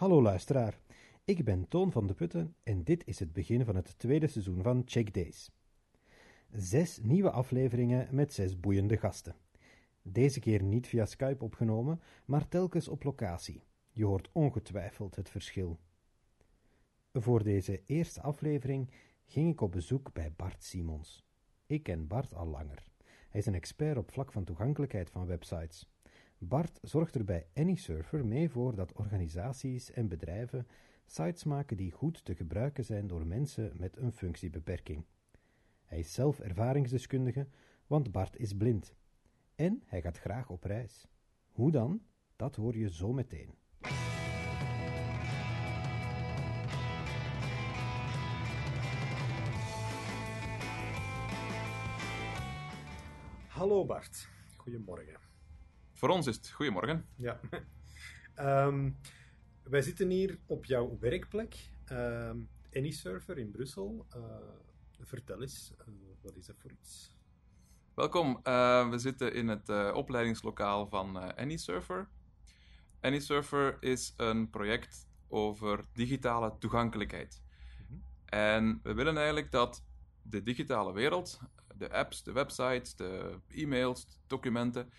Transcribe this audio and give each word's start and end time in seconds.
Hallo 0.00 0.22
luisteraar, 0.22 0.80
ik 1.24 1.44
ben 1.44 1.68
Toon 1.68 1.92
van 1.92 2.06
de 2.06 2.14
Putten 2.14 2.54
en 2.62 2.84
dit 2.84 3.06
is 3.06 3.18
het 3.18 3.32
begin 3.32 3.64
van 3.64 3.76
het 3.76 3.98
tweede 3.98 4.26
seizoen 4.26 4.62
van 4.62 4.82
Check 4.84 5.14
Days. 5.14 5.50
Zes 6.52 6.98
nieuwe 7.02 7.30
afleveringen 7.30 8.08
met 8.10 8.32
zes 8.32 8.60
boeiende 8.60 8.96
gasten. 8.96 9.34
Deze 10.02 10.40
keer 10.40 10.62
niet 10.62 10.86
via 10.86 11.06
Skype 11.06 11.44
opgenomen, 11.44 12.00
maar 12.24 12.48
telkens 12.48 12.88
op 12.88 13.04
locatie. 13.04 13.62
Je 13.90 14.04
hoort 14.04 14.30
ongetwijfeld 14.32 15.16
het 15.16 15.30
verschil. 15.30 15.78
Voor 17.12 17.42
deze 17.42 17.82
eerste 17.86 18.22
aflevering 18.22 18.90
ging 19.26 19.50
ik 19.52 19.60
op 19.60 19.72
bezoek 19.72 20.12
bij 20.12 20.32
Bart 20.36 20.64
Simons. 20.64 21.24
Ik 21.66 21.82
ken 21.82 22.06
Bart 22.06 22.34
al 22.34 22.46
langer. 22.46 22.84
Hij 23.28 23.40
is 23.40 23.46
een 23.46 23.54
expert 23.54 23.96
op 23.96 24.10
vlak 24.10 24.32
van 24.32 24.44
toegankelijkheid 24.44 25.10
van 25.10 25.26
websites. 25.26 25.88
Bart 26.42 26.78
zorgt 26.82 27.14
er 27.14 27.24
bij 27.24 27.46
AnySurfer 27.54 28.26
mee 28.26 28.50
voor 28.50 28.74
dat 28.74 28.92
organisaties 28.92 29.90
en 29.90 30.08
bedrijven 30.08 30.66
sites 31.06 31.44
maken 31.44 31.76
die 31.76 31.90
goed 31.90 32.24
te 32.24 32.34
gebruiken 32.34 32.84
zijn 32.84 33.06
door 33.06 33.26
mensen 33.26 33.72
met 33.76 33.96
een 33.96 34.12
functiebeperking. 34.12 35.04
Hij 35.84 35.98
is 35.98 36.12
zelf 36.12 36.40
ervaringsdeskundige, 36.40 37.46
want 37.86 38.12
Bart 38.12 38.36
is 38.36 38.56
blind. 38.56 38.94
En 39.54 39.82
hij 39.86 40.00
gaat 40.00 40.18
graag 40.18 40.50
op 40.50 40.64
reis. 40.64 41.06
Hoe 41.50 41.70
dan? 41.70 42.02
Dat 42.36 42.56
hoor 42.56 42.76
je 42.76 42.90
zo 42.90 43.12
meteen. 43.12 43.54
Hallo 53.48 53.84
Bart, 53.84 54.28
goedemorgen. 54.56 55.29
Voor 56.00 56.08
ons 56.08 56.26
is 56.26 56.36
het 56.36 56.50
goedemorgen. 56.50 57.06
Ja. 57.16 57.40
Ehm, 58.34 58.90
wij 59.62 59.82
zitten 59.82 60.10
hier 60.10 60.38
op 60.46 60.64
jouw 60.64 60.98
werkplek, 61.00 61.56
um, 61.92 62.48
AnyServer 62.72 63.38
in 63.38 63.50
Brussel. 63.50 64.06
Uh, 64.16 64.22
vertel 65.00 65.40
eens, 65.40 65.72
uh, 65.80 65.94
wat 66.20 66.36
is 66.36 66.46
dat 66.46 66.56
voor 66.58 66.70
iets? 66.70 67.16
Welkom, 67.94 68.40
uh, 68.44 68.90
we 68.90 68.98
zitten 68.98 69.34
in 69.34 69.48
het 69.48 69.92
opleidingslokaal 69.92 70.88
van 70.88 71.36
AnyServer. 71.36 72.08
AnyServer 73.00 73.76
is 73.80 74.14
een 74.16 74.50
project 74.50 75.08
over 75.28 75.84
digitale 75.92 76.58
toegankelijkheid. 76.58 77.42
Mm 77.78 77.86
-hmm. 77.86 78.02
En 78.24 78.80
we 78.82 78.94
willen 78.94 79.16
eigenlijk 79.16 79.50
dat 79.50 79.84
de 80.22 80.42
digitale 80.42 80.92
wereld, 80.92 81.40
de 81.76 81.92
apps, 81.92 82.22
de 82.22 82.32
websites, 82.32 82.96
de 82.96 83.38
e-mails, 83.48 84.06
documenten, 84.26 84.92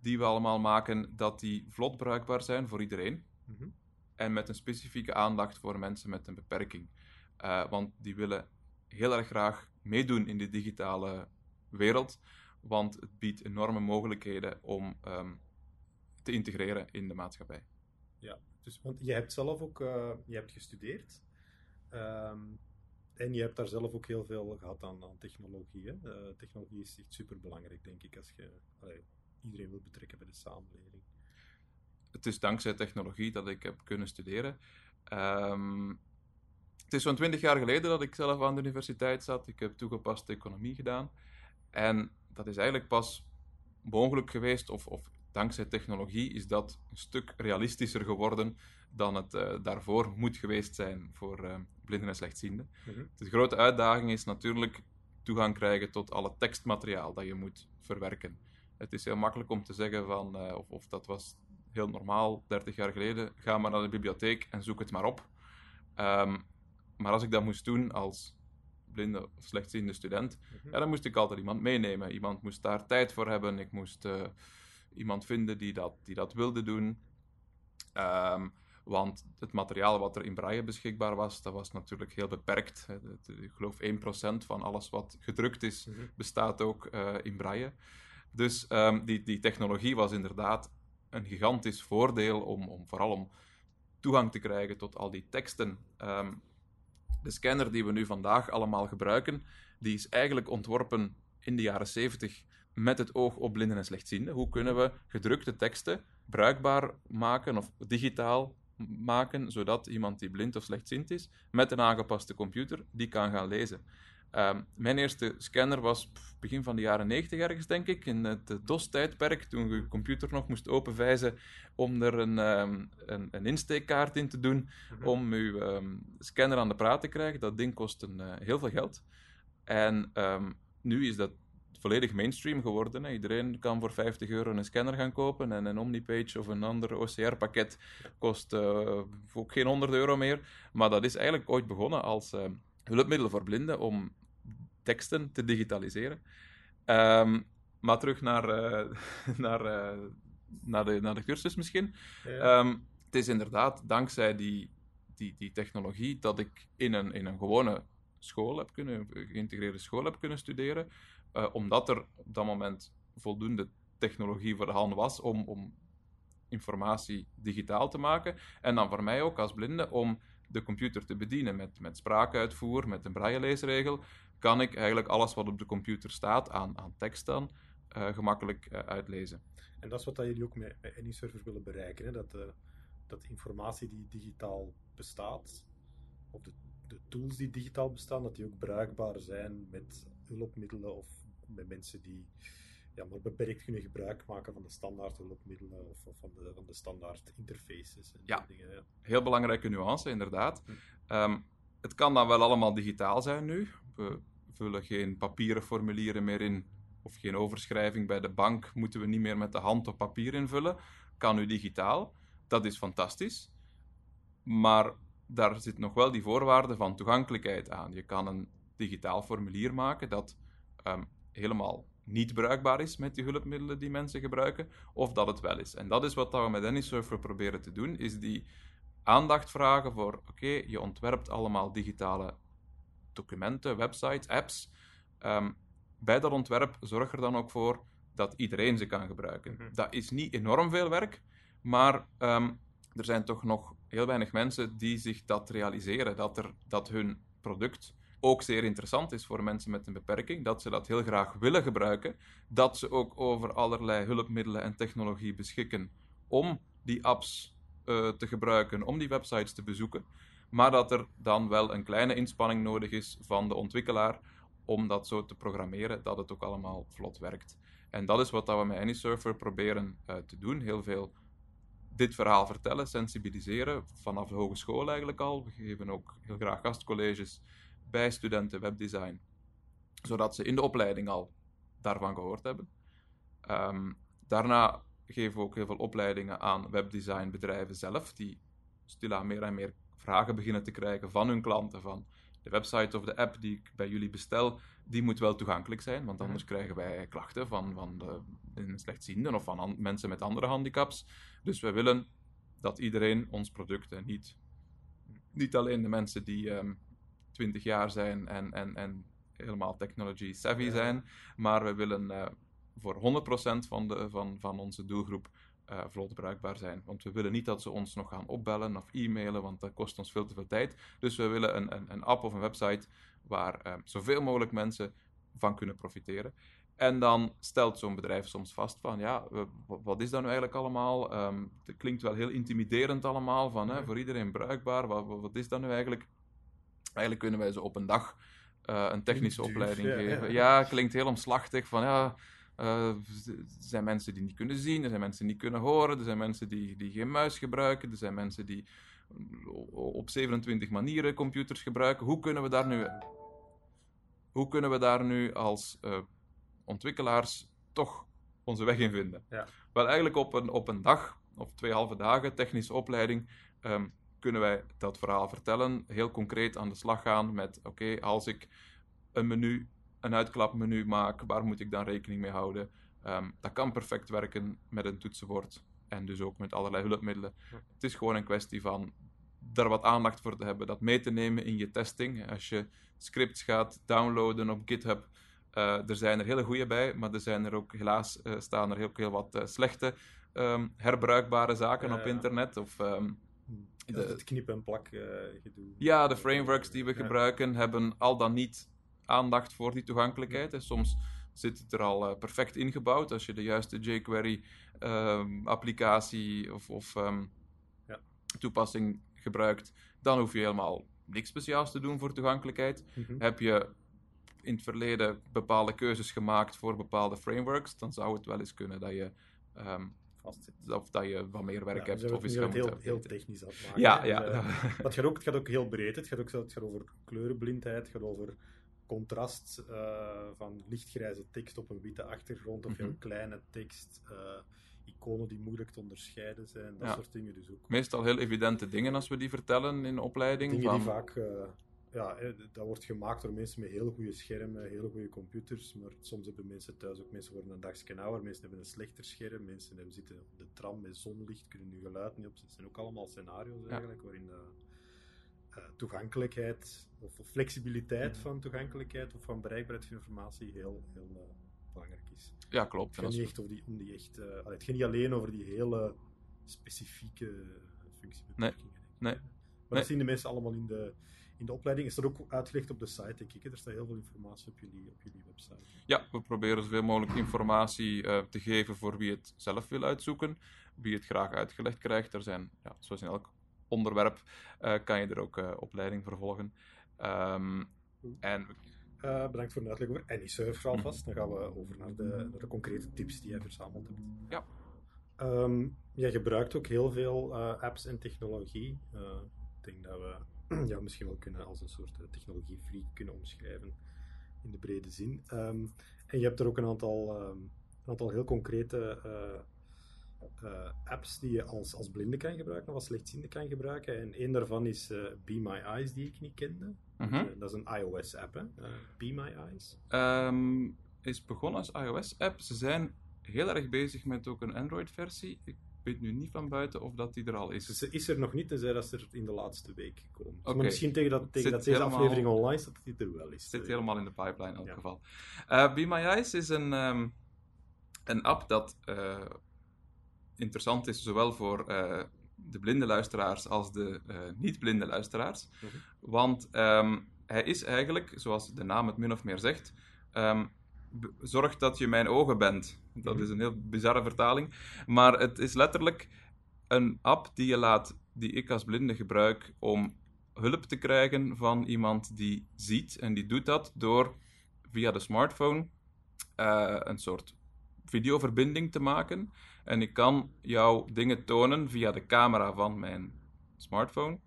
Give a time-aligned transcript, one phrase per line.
[0.00, 3.24] die we allemaal maken, dat die vlot bruikbaar zijn voor iedereen.
[3.44, 3.74] Mm -hmm.
[4.16, 6.88] En met een specifieke aandacht voor mensen met een beperking.
[7.44, 8.48] Uh, want die willen
[8.88, 11.28] heel erg graag meedoen in de digitale
[11.68, 12.20] wereld,
[12.60, 15.40] want het biedt enorme mogelijkheden om um,
[16.22, 17.62] te integreren in de maatschappij.
[18.18, 21.22] Ja, dus, want je hebt zelf ook uh, je hebt gestudeerd.
[21.90, 22.58] Um,
[23.14, 25.86] en je hebt daar zelf ook heel veel gehad aan, aan technologie.
[25.86, 25.94] Hè?
[26.02, 29.04] Uh, technologie is echt super belangrijk, denk ik, als je allee,
[29.42, 31.02] iedereen wil betrekken bij de samenleving.
[32.10, 34.58] Het is dankzij technologie dat ik heb kunnen studeren.
[35.12, 36.00] Um,
[36.84, 39.46] het is zo'n twintig jaar geleden dat ik zelf aan de universiteit zat.
[39.46, 41.10] Ik heb toegepaste economie gedaan.
[41.70, 43.24] En dat is eigenlijk pas
[43.82, 48.56] mogelijk geweest, of, of dankzij technologie is dat een stuk realistischer geworden
[48.90, 51.54] dan het uh, daarvoor moet geweest zijn voor uh,
[51.84, 52.70] blinden en slechtzienden.
[52.84, 53.08] -hmm.
[53.16, 54.82] De grote uitdaging is natuurlijk
[55.22, 58.38] toegang krijgen tot alle tekstmateriaal dat je moet verwerken.
[58.80, 61.36] Het is heel makkelijk om te zeggen van, uh, of, of, dat was
[61.72, 65.28] heel normaal 30 jaar geleden, ga maar naar de bibliotheek en zoek het maar op.
[65.96, 66.44] Um,
[66.96, 68.34] maar als ik dat moest doen als
[68.92, 70.70] blinde of slechtziende student, mm -hmm.
[70.70, 72.12] ja, dan moest ik altijd iemand meenemen.
[72.12, 73.58] Iemand moest daar tijd voor hebben.
[73.58, 74.08] Ik moest
[74.94, 76.98] iemand vinden die dat, die dat wilde doen.
[77.94, 78.52] Um,
[78.84, 82.86] want het materiaal wat er in Braille beschikbaar was, dat was natuurlijk heel beperkt.
[83.26, 86.10] Ik geloof 1% van alles wat gedrukt is, -hmm.
[86.14, 87.72] bestaat ook uh, in Braille.
[88.30, 90.70] Dus um, die, die technologie was inderdaad
[91.10, 93.30] een gigantisch voordeel om, om vooral om
[94.00, 95.78] toegang te krijgen tot al die teksten.
[95.98, 96.42] Um,
[97.22, 99.44] de scanner die we nu vandaag allemaal gebruiken,
[99.78, 102.42] die is eigenlijk ontworpen in de jaren 70
[102.74, 104.34] met het oog op blinden en slechtzienden.
[104.34, 108.54] Hoe kunnen we gedrukte teksten bruikbaar maken of digitaal
[108.86, 113.48] maken, zodat iemand die blind of slechtziend is, met een aangepaste computer, die kan gaan
[113.48, 113.80] lezen.
[114.32, 118.58] Um, mijn eerste scanner was begin van de jaren 90 ergens, denk ik, in het
[118.64, 121.38] DOS-tijdperk, toen je computer nog moest openwijzen
[121.74, 125.06] om er een, um, een, een, insteekkaart in te doen, mm -hmm.
[125.06, 127.40] om je um, scanner aan de praat te krijgen.
[127.40, 129.02] Dat ding kostte uh, heel veel geld.
[129.64, 130.12] En
[130.80, 131.30] nu is dat
[131.80, 133.04] volledig mainstream geworden.
[133.04, 133.12] Hè.
[133.12, 136.96] Iedereen kan voor 50 euro een scanner gaan kopen en een Omnipage of een ander
[136.96, 137.78] OCR-pakket
[138.18, 139.02] kost uh,
[139.34, 140.40] ook geen 100 euro meer.
[140.72, 142.44] Maar dat is eigenlijk ooit begonnen als uh,
[142.84, 144.12] hulpmiddel voor blinden om
[144.90, 146.22] teksten te digitaliseren.
[146.86, 147.46] Um,
[147.80, 148.96] maar terug naar, uh,
[149.46, 149.62] naar,
[150.60, 151.94] naar, de, naar de cursus misschien.
[152.24, 152.58] Ja.
[152.58, 154.70] Um, het is inderdaad dankzij die,
[155.14, 157.82] die, die technologie dat ik in een, in een gewone
[158.18, 160.88] school heb kunnen, geïntegreerde school heb kunnen studeren,
[161.32, 163.68] uh, omdat er op dat moment voldoende
[163.98, 165.74] technologie voor de hand was om, om
[166.48, 168.36] informatie digitaal te maken.
[168.60, 172.88] En dan voor mij ook als blinde om de computer te bedienen met, met spraakuitvoer,
[172.88, 174.04] met een brailleleesregel,
[174.38, 177.50] kan ik eigenlijk alles wat op de computer staat aan, aan tekst dan
[177.96, 179.42] uh, gemakkelijk uh, uitlezen.
[179.78, 182.12] En dat is wat jullie ook met, met AnyServer willen bereiken, hè?
[182.12, 182.42] Dat, uh,
[183.06, 185.64] dat informatie die digitaal bestaat,
[186.30, 186.52] of de,
[186.86, 191.08] de tools die digitaal bestaan, dat die ook bruikbaar zijn met hulpmiddelen of
[191.46, 192.26] met mensen die
[193.00, 196.64] ja, maar beperkt kunnen gebruik maken van de standaard hulpmiddelen of, of van, de, van
[196.66, 198.12] de standaard interfaces.
[198.12, 198.44] En ja.
[198.48, 200.62] Dingen, ja, heel belangrijke nuance, inderdaad.
[200.64, 201.14] Hm.
[201.14, 201.44] Um,
[201.80, 203.68] het kan dan wel allemaal digitaal zijn nu.
[203.94, 204.20] We
[204.50, 206.66] vullen geen papieren formulieren meer in,
[207.02, 210.34] of geen overschrijving bij de bank moeten we niet meer met de hand op papier
[210.34, 210.76] invullen.
[211.18, 212.14] Kan nu digitaal.
[212.46, 213.50] Dat is fantastisch.
[214.42, 214.92] Maar
[215.26, 217.92] daar zit nog wel die voorwaarde van toegankelijkheid aan.
[217.92, 220.36] Je kan een digitaal formulier maken dat
[220.76, 225.58] ehm, helemaal niet bruikbaar is met die hulpmiddelen die mensen gebruiken, of dat het wel
[225.58, 225.74] is.
[225.74, 228.44] En dat is wat we met AnySurfer proberen te doen, is die
[229.02, 232.34] aandacht vragen voor, oké, je ontwerpt allemaal digitale
[233.12, 234.70] documenten, websites, apps.
[235.18, 235.50] Ehm,
[235.98, 237.84] bij dat ontwerp zorg er dan ook voor
[238.14, 239.52] dat iedereen ze kan gebruiken.
[239.52, 239.74] Mhm.
[239.74, 241.22] Dat is niet enorm veel werk,
[241.60, 242.50] maar ehm,
[242.94, 247.22] er zijn toch nog heel weinig mensen die zich dat realiseren, dat, er, dat hun
[247.40, 251.32] product ook zeer interessant is voor mensen met een beperking, dat ze dat heel graag
[251.32, 252.16] willen gebruiken,
[252.48, 255.90] dat ze ook over allerlei hulpmiddelen en technologie beschikken
[256.28, 260.04] om die apps eh, te gebruiken, om die websites te bezoeken,
[260.50, 264.20] maar dat er dan wel een kleine inspanning nodig is van de ontwikkelaar
[264.64, 267.58] om dat zo te programmeren dat het ook allemaal vlot werkt.
[267.90, 270.60] En dat is wat we met AnySurfer proberen eh, te doen.
[270.60, 271.12] Heel veel
[271.88, 275.44] dit verhaal vertellen, sensibiliseren, vanaf de hogeschool eigenlijk al.
[275.44, 277.40] We geven ook heel graag gastcolleges
[277.90, 279.20] bij studenten webdesign,
[280.02, 281.32] zodat ze in de opleiding al
[281.80, 282.68] daarvan gehoord hebben.
[283.40, 283.92] Ehm,
[284.28, 288.40] daarna geven we ook heel veel opleidingen aan webdesignbedrijven zelf, die
[288.84, 292.06] stilaan meer en meer vragen beginnen te krijgen van hun klanten, van
[292.42, 296.04] de website of de app die ik bij jullie bestel, die moet wel toegankelijk zijn,
[296.04, 298.20] want anders krijgen wij klachten van, van de,
[298.54, 301.06] de slechtzienden of van an- mensen met andere handicaps.
[301.42, 302.06] Dus we willen
[302.60, 304.36] dat iedereen ons product, en niet,
[305.30, 306.72] niet alleen de mensen die ehm
[307.32, 309.04] 20 jaar zijn en, en, en
[309.36, 310.70] helemaal technology savvy Ja.
[310.70, 311.04] zijn,
[311.36, 312.26] maar we willen eh,
[312.80, 315.28] voor 100% van, de, van, van onze doelgroep
[315.64, 316.82] eh, vlot bruikbaar zijn.
[316.84, 319.98] Want we willen niet dat ze ons nog gaan opbellen of e-mailen, want dat kost
[319.98, 320.74] ons veel te veel tijd.
[320.98, 322.86] Dus we willen een, een, een app of een website
[323.22, 324.94] waar eh, zoveel mogelijk mensen
[325.36, 326.34] van kunnen profiteren.
[326.76, 329.24] En dan stelt zo'n bedrijf soms vast van, ja,
[329.66, 331.12] wat is dat nu eigenlijk allemaal?
[331.12, 334.86] Ehm, het klinkt wel heel intimiderend allemaal, van, hè, voor iedereen bruikbaar.
[334.86, 336.08] Wat, wat wat is dat nu eigenlijk?
[337.00, 338.16] Eigenlijk kunnen wij ze op een dag
[338.62, 340.32] eh, een technische Duur, opleiding ja, geven.
[340.32, 340.58] ja.
[340.58, 342.14] Ja, klinkt heel omslachtig van, ja,
[342.56, 342.96] eh, er
[343.60, 346.18] zijn mensen die niet kunnen zien, er zijn mensen die niet kunnen horen, er zijn
[346.18, 348.64] mensen die, die geen muis gebruiken, er zijn mensen die
[349.72, 352.06] op 27 manieren computers gebruiken.
[352.06, 352.86] Hoe kunnen we daar nu,
[354.32, 355.98] hoe kunnen we daar nu als eh,
[356.64, 358.06] ontwikkelaars toch
[358.44, 359.24] onze weg in vinden?
[359.30, 359.46] Ja.
[359.72, 363.28] Wel, eigenlijk op een, op een dag of twee halve dagen technische opleiding
[363.60, 363.86] ehm,
[364.20, 368.48] kunnen wij dat verhaal vertellen, heel concreet aan de slag gaan met, oké, als ik
[369.12, 369.68] een menu,
[370.00, 372.70] een uitklapmenu maak, waar moet ik dan rekening mee houden?
[373.02, 377.34] Ehm, dat kan perfect werken met een toetsenbord en dus ook met allerlei hulpmiddelen.
[377.50, 377.56] Ja.
[377.74, 378.92] Het is gewoon een kwestie van
[379.38, 382.30] daar wat aandacht voor te hebben, dat mee te nemen in je testing.
[382.30, 382.66] Als je
[382.98, 385.08] scripts gaat downloaden op GitHub,
[385.50, 388.70] eh, er zijn er hele goede bij, maar er zijn er ook helaas eh, staan
[388.70, 389.94] er ook heel wat eh, slechte
[390.32, 392.56] ehm, herbruikbare zaken op internet.
[392.56, 393.10] Of, ehm,
[393.86, 395.02] De- is het knip- en plak eh,
[395.78, 398.68] ja, de frameworks die we gebruiken hebben al dan niet
[399.04, 400.54] aandacht voor die toegankelijkheid.
[400.54, 400.96] En soms
[401.32, 403.12] zit het er al eh, perfect ingebouwd.
[403.12, 404.42] Als je de juiste jQuery
[404.78, 407.24] ehm, applicatie of, of ehm,
[407.86, 408.00] Ja.
[408.38, 412.84] toepassing gebruikt, dan hoef je helemaal niks speciaals te doen voor toegankelijkheid.
[412.94, 413.14] Mhm.
[413.18, 413.68] Heb je
[414.42, 418.80] in het verleden bepaalde keuzes gemaakt voor bepaalde frameworks, dan zou het wel eens kunnen
[418.80, 419.10] dat je,
[420.22, 420.54] Vastzit.
[420.70, 423.42] of dat je wat meer werk Ja, hebt dus of gaat het heel, heel technisch
[423.44, 423.80] aan het maken.
[423.80, 424.06] Ja, hè.
[424.06, 424.20] ja.
[424.20, 425.96] Dus, eh, het, gaat ook, het gaat ook heel breed.
[425.96, 428.34] Het gaat ook het gaat over kleurenblindheid, het gaat over
[428.86, 432.98] contrast eh, van lichtgrijze tekst op een witte achtergrond of heel Mhm.
[432.98, 434.16] kleine tekst, eh,
[434.84, 436.94] iconen die moeilijk te onderscheiden zijn, dat Ja.
[436.94, 437.68] soort dingen dus ook.
[437.68, 440.50] Meestal heel evidente dingen als we die vertellen in de opleiding.
[440.50, 440.74] Dingen van...
[440.74, 441.16] die vaak,
[441.92, 445.90] ja, hè, dat wordt gemaakt door mensen met hele goede schermen, hele goede computers, maar
[446.00, 449.44] soms hebben mensen thuis ook, mensen worden een dagje ouder, mensen hebben een slechter scherm,
[449.44, 452.46] mensen hebben, zitten op de tram met zonlicht, kunnen nu geluid niet op zetten.
[452.46, 454.36] Het zijn ook allemaal scenario's eigenlijk, waarin eh,
[455.50, 461.72] eh, toegankelijkheid of, of flexibiliteit van toegankelijkheid of van bereikbaarheid van informatie heel, heel eh,
[461.72, 462.34] belangrijk is.
[462.48, 462.96] Ja, klopt.
[462.96, 465.30] Het gaat niet echt over die, om die echt, eh, het gaat niet alleen over
[465.30, 465.94] die hele
[466.44, 467.44] specifieke
[467.92, 468.72] functiebeperkingen.
[468.98, 469.14] nee.
[469.14, 469.20] Maar
[469.68, 469.78] Nee.
[469.80, 470.92] dat zien de mensen allemaal in de,
[471.40, 471.88] in de opleiding.
[471.88, 473.44] Is dat ook uitgelegd op de site, denk ik.
[473.44, 475.56] Er staat heel veel informatie op jullie, op jullie website.
[475.86, 480.38] Ja, we proberen zoveel mogelijk informatie eh, te geven voor wie het zelf wil uitzoeken,
[480.74, 482.14] wie het graag uitgelegd krijgt.
[482.14, 483.32] Er zijn, ja, zoals in elk
[483.68, 484.22] onderwerp,
[484.58, 486.52] eh, kan je er ook eh, opleiding voor volgen.
[486.96, 487.64] Ehm,
[488.20, 488.46] en
[489.30, 490.76] bedankt voor de uitleg over AnySurfer Mhm.
[490.76, 491.04] alvast.
[491.04, 494.00] Dan gaan we over naar de, naar de concrete tips die jij verzameld hebt.
[494.28, 494.44] Ja.
[495.16, 498.78] Ehm, jij gebruikt ook heel veel apps en technologie.
[499.56, 500.16] Ik denk dat we
[500.68, 503.74] jou misschien wel kunnen als een soort uh, technologiefreak kunnen omschrijven
[504.42, 505.22] in de brede zin.
[505.26, 505.66] Ehm,
[506.06, 509.40] en je hebt er ook een aantal, ehm, een aantal heel concrete eh,
[510.42, 514.00] eh, apps die je als, als blinde kan gebruiken of als slechtziende kan gebruiken.
[514.00, 516.74] En één daarvan is uh, Be My Eyes, die ik niet kende.
[516.96, 517.38] Mhm.
[517.38, 518.42] Dat is een iOS-app, hè?
[518.96, 519.78] Be My Eyes.
[519.88, 522.40] Um, is begonnen als iOS-app.
[522.40, 525.40] Ze zijn heel erg bezig met ook een Android-versie.
[525.44, 527.66] Ik weet nu niet van buiten of dat die er al is.
[527.66, 530.38] Ze is er nog niet, tenzij dat ze er in de laatste week komen.
[530.40, 530.54] Okay.
[530.54, 533.28] Maar misschien tegen dat, tegen dat deze helemaal, aflevering online staat, dat die er wel
[533.28, 533.50] is.
[533.50, 534.74] zit helemaal in de pipeline in elk ja.
[534.74, 535.00] geval.
[535.48, 537.14] Uh, Be My Eyes is een, um,
[538.04, 539.18] een app dat uh,
[540.36, 542.02] interessant is, zowel voor uh,
[542.34, 544.00] de blinde luisteraars als de
[544.36, 545.48] niet-blinde luisteraars.
[545.60, 545.76] Mhm.
[546.00, 549.72] Want um, hij is eigenlijk, zoals de naam het min of meer zegt,
[550.12, 550.50] um,
[551.20, 552.78] zorg dat je mijn ogen bent.
[553.02, 554.54] Dat is een heel bizarre vertaling.
[554.86, 556.08] Maar het is letterlijk
[556.68, 559.94] een app die je laat, die ik als blinde gebruik om
[560.34, 562.98] hulp te krijgen van iemand die ziet.
[562.98, 564.14] En die doet dat door
[564.70, 565.66] via de smartphone
[566.36, 567.34] uh, een soort
[567.84, 569.32] videoverbinding te maken.
[569.64, 573.12] En ik kan jou dingen tonen via de camera van mijn
[573.56, 574.18] smartphone,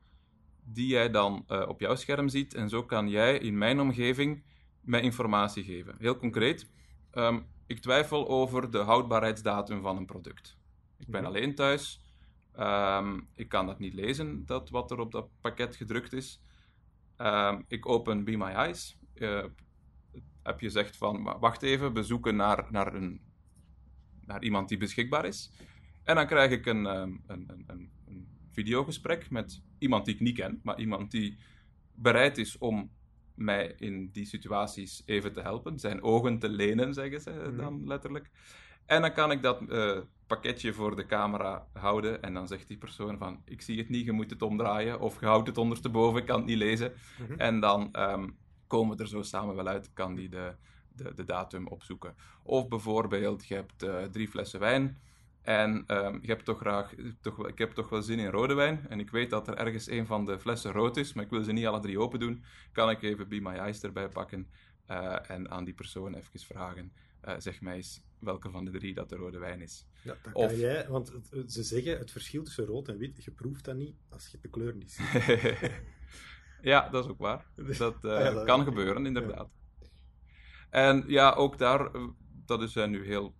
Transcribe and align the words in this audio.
die 0.64 0.88
jij 0.88 1.10
dan 1.10 1.46
uh, 1.50 1.66
op 1.68 1.80
jouw 1.80 1.96
scherm 1.96 2.28
ziet. 2.30 2.54
En 2.54 2.70
zo 2.70 2.84
kan 2.84 3.10
jij 3.10 3.38
in 3.38 3.58
mijn 3.58 3.80
omgeving 3.80 4.44
mij 4.82 5.02
informatie 5.02 5.64
geven. 5.64 5.96
Heel 6.00 6.18
concreet, 6.18 6.70
um, 7.14 7.46
ik 7.68 7.80
twijfel 7.80 8.28
over 8.28 8.72
de 8.72 8.78
houdbaarheidsdatum 8.78 9.82
van 9.82 9.98
een 9.98 10.06
product. 10.06 10.58
Ik 10.98 11.08
ben 11.08 11.22
Mhm. 11.22 11.30
alleen 11.30 11.56
thuis. 11.56 12.02
Um, 12.60 13.28
ik 13.36 13.50
kan 13.50 13.66
dat 13.66 13.80
niet 13.80 13.94
lezen, 13.94 14.46
dat 14.46 14.70
wat 14.70 14.92
er 14.92 15.00
op 15.00 15.12
dat 15.12 15.30
pakket 15.42 15.76
gedrukt 15.76 16.14
is. 16.14 16.42
Um, 17.18 17.66
ik 17.68 17.88
open 17.88 18.24
Be 18.24 18.38
My 18.38 18.52
Eyes. 18.52 18.98
Uh, 19.16 19.44
heb 20.44 20.60
je 20.60 20.70
zegt 20.70 20.98
van, 20.98 21.24
wacht 21.24 21.62
even, 21.64 21.94
we 21.94 22.04
zoeken 22.04 22.36
naar, 22.36 22.68
naar, 22.72 22.96
een, 22.96 23.22
naar 24.26 24.44
iemand 24.44 24.70
die 24.70 24.78
beschikbaar 24.78 25.26
is. 25.26 25.52
En 26.04 26.16
dan 26.16 26.28
krijg 26.28 26.52
ik 26.52 26.66
een, 26.66 26.86
een, 26.86 27.24
een, 27.28 27.64
een, 27.68 27.92
een 28.08 28.28
videogesprek 28.52 29.30
met 29.30 29.62
iemand 29.78 30.06
die 30.06 30.14
ik 30.14 30.20
niet 30.20 30.36
ken, 30.36 30.60
maar 30.64 30.80
iemand 30.80 31.12
die 31.12 31.38
bereid 31.94 32.38
is 32.38 32.58
om 32.58 32.92
mij 33.36 33.76
in 33.78 34.10
die 34.12 34.26
situaties 34.26 35.04
even 35.06 35.34
te 35.34 35.42
helpen. 35.42 35.80
Zijn 35.80 36.04
ogen 36.04 36.40
te 36.40 36.50
lenen, 36.50 36.94
zeggen 36.94 37.22
ze 37.22 37.30
Mhm. 37.32 37.56
dan 37.58 37.88
letterlijk. 37.88 38.30
En 38.86 39.02
dan 39.02 39.14
kan 39.14 39.32
ik 39.32 39.42
dat 39.42 39.62
uh, 39.70 39.98
pakketje 40.28 40.74
voor 40.74 40.96
de 40.96 41.06
camera 41.06 41.68
houden. 41.74 42.22
En 42.22 42.34
dan 42.34 42.48
zegt 42.48 42.68
die 42.68 42.78
persoon 42.78 43.18
van, 43.18 43.42
ik 43.46 43.62
zie 43.62 43.78
het 43.78 43.90
niet, 43.90 44.06
je 44.06 44.12
moet 44.12 44.30
het 44.30 44.42
omdraaien. 44.42 45.00
Of 45.00 45.20
je 45.20 45.26
houdt 45.26 45.48
het 45.48 45.58
ondersteboven, 45.58 46.20
ik 46.20 46.26
kan 46.28 46.38
het 46.38 46.46
niet 46.46 46.58
lezen. 46.58 46.94
Mhm. 47.20 47.40
En 47.40 47.60
dan 47.60 47.90
um, 47.94 48.36
komen 48.68 48.98
we 48.98 49.04
er 49.04 49.10
zo 49.10 49.22
samen 49.22 49.56
wel 49.56 49.68
uit, 49.68 49.94
kan 49.94 50.16
die 50.16 50.30
de, 50.30 50.56
de, 50.96 51.14
de 51.16 51.26
datum 51.26 51.68
opzoeken. 51.68 52.16
Of 52.44 52.68
bijvoorbeeld, 52.68 53.48
je 53.48 53.56
hebt 53.56 53.84
uh, 53.84 54.04
drie 54.04 54.28
flessen 54.28 54.60
wijn. 54.60 54.98
En 55.44 55.84
um, 55.88 56.20
je 56.22 56.28
hebt 56.28 56.46
toch 56.46 56.60
graag, 56.60 56.94
toch, 57.22 57.48
ik 57.48 57.58
heb 57.58 57.72
toch 57.72 57.90
wel 57.90 58.02
zin 58.02 58.20
in 58.20 58.30
rode 58.30 58.54
wijn. 58.54 58.86
En 58.90 59.00
ik 59.00 59.10
weet 59.10 59.30
dat 59.30 59.48
er 59.48 59.58
ergens 59.58 59.90
een 59.90 60.06
van 60.06 60.26
de 60.26 60.40
flessen 60.40 60.72
rood 60.72 60.98
is, 60.98 61.14
maar 61.14 61.24
ik 61.24 61.30
wil 61.30 61.44
ze 61.44 61.52
niet 61.52 61.66
alle 61.66 61.80
drie 61.80 62.00
open 62.00 62.20
doen. 62.20 62.44
Kan 62.72 62.90
ik 62.90 63.02
even 63.02 63.30
Be 63.30 63.40
My 63.40 63.56
Eyes 63.56 63.82
erbij 63.82 64.10
pakken 64.10 64.48
uh, 64.90 65.30
en 65.30 65.50
aan 65.52 65.64
die 65.64 65.74
persoon 65.74 66.14
even 66.14 66.40
vragen. 66.40 66.92
Uh, 67.26 67.34
zeg 67.38 67.62
mij 67.62 67.76
eens 67.76 68.04
welke 68.20 68.50
van 68.50 68.66
de 68.66 68.72
drie 68.72 68.94
dat 68.94 69.10
de 69.10 69.16
rode 69.16 69.38
wijn 69.38 69.62
is. 69.62 69.86
Ja, 70.02 70.18
dat 70.22 70.22
kan 70.22 70.34
of... 70.34 70.58
jij, 70.58 70.88
want 70.88 71.14
het, 71.30 71.54
ze 71.54 71.64
zeggen 71.64 71.98
het 71.98 72.12
verschil 72.12 72.44
tussen 72.44 72.66
rood 72.66 72.88
en 72.88 72.98
wit, 72.98 73.24
je 73.24 73.32
proeft 73.32 73.66
dat 73.66 73.76
niet 73.76 73.96
als 74.10 74.28
je 74.28 74.38
de 74.42 74.50
kleur 74.50 74.76
niet 74.76 74.92
ziet. 74.92 75.32
ja, 76.72 76.90
dat 76.90 77.06
is 77.06 77.12
ook 77.12 77.20
waar. 77.20 77.46
Dat, 77.78 78.04
uh, 78.04 78.12
ja, 78.12 78.32
dat 78.32 78.46
kan 78.46 78.64
gebeuren, 78.64 79.06
inderdaad. 79.06 79.50
En 80.70 81.04
ja, 81.08 81.32
ook 81.32 81.58
daar, 81.58 81.92
dat 82.46 82.62
is 82.62 82.76
nu 82.76 83.06
heel 83.06 83.36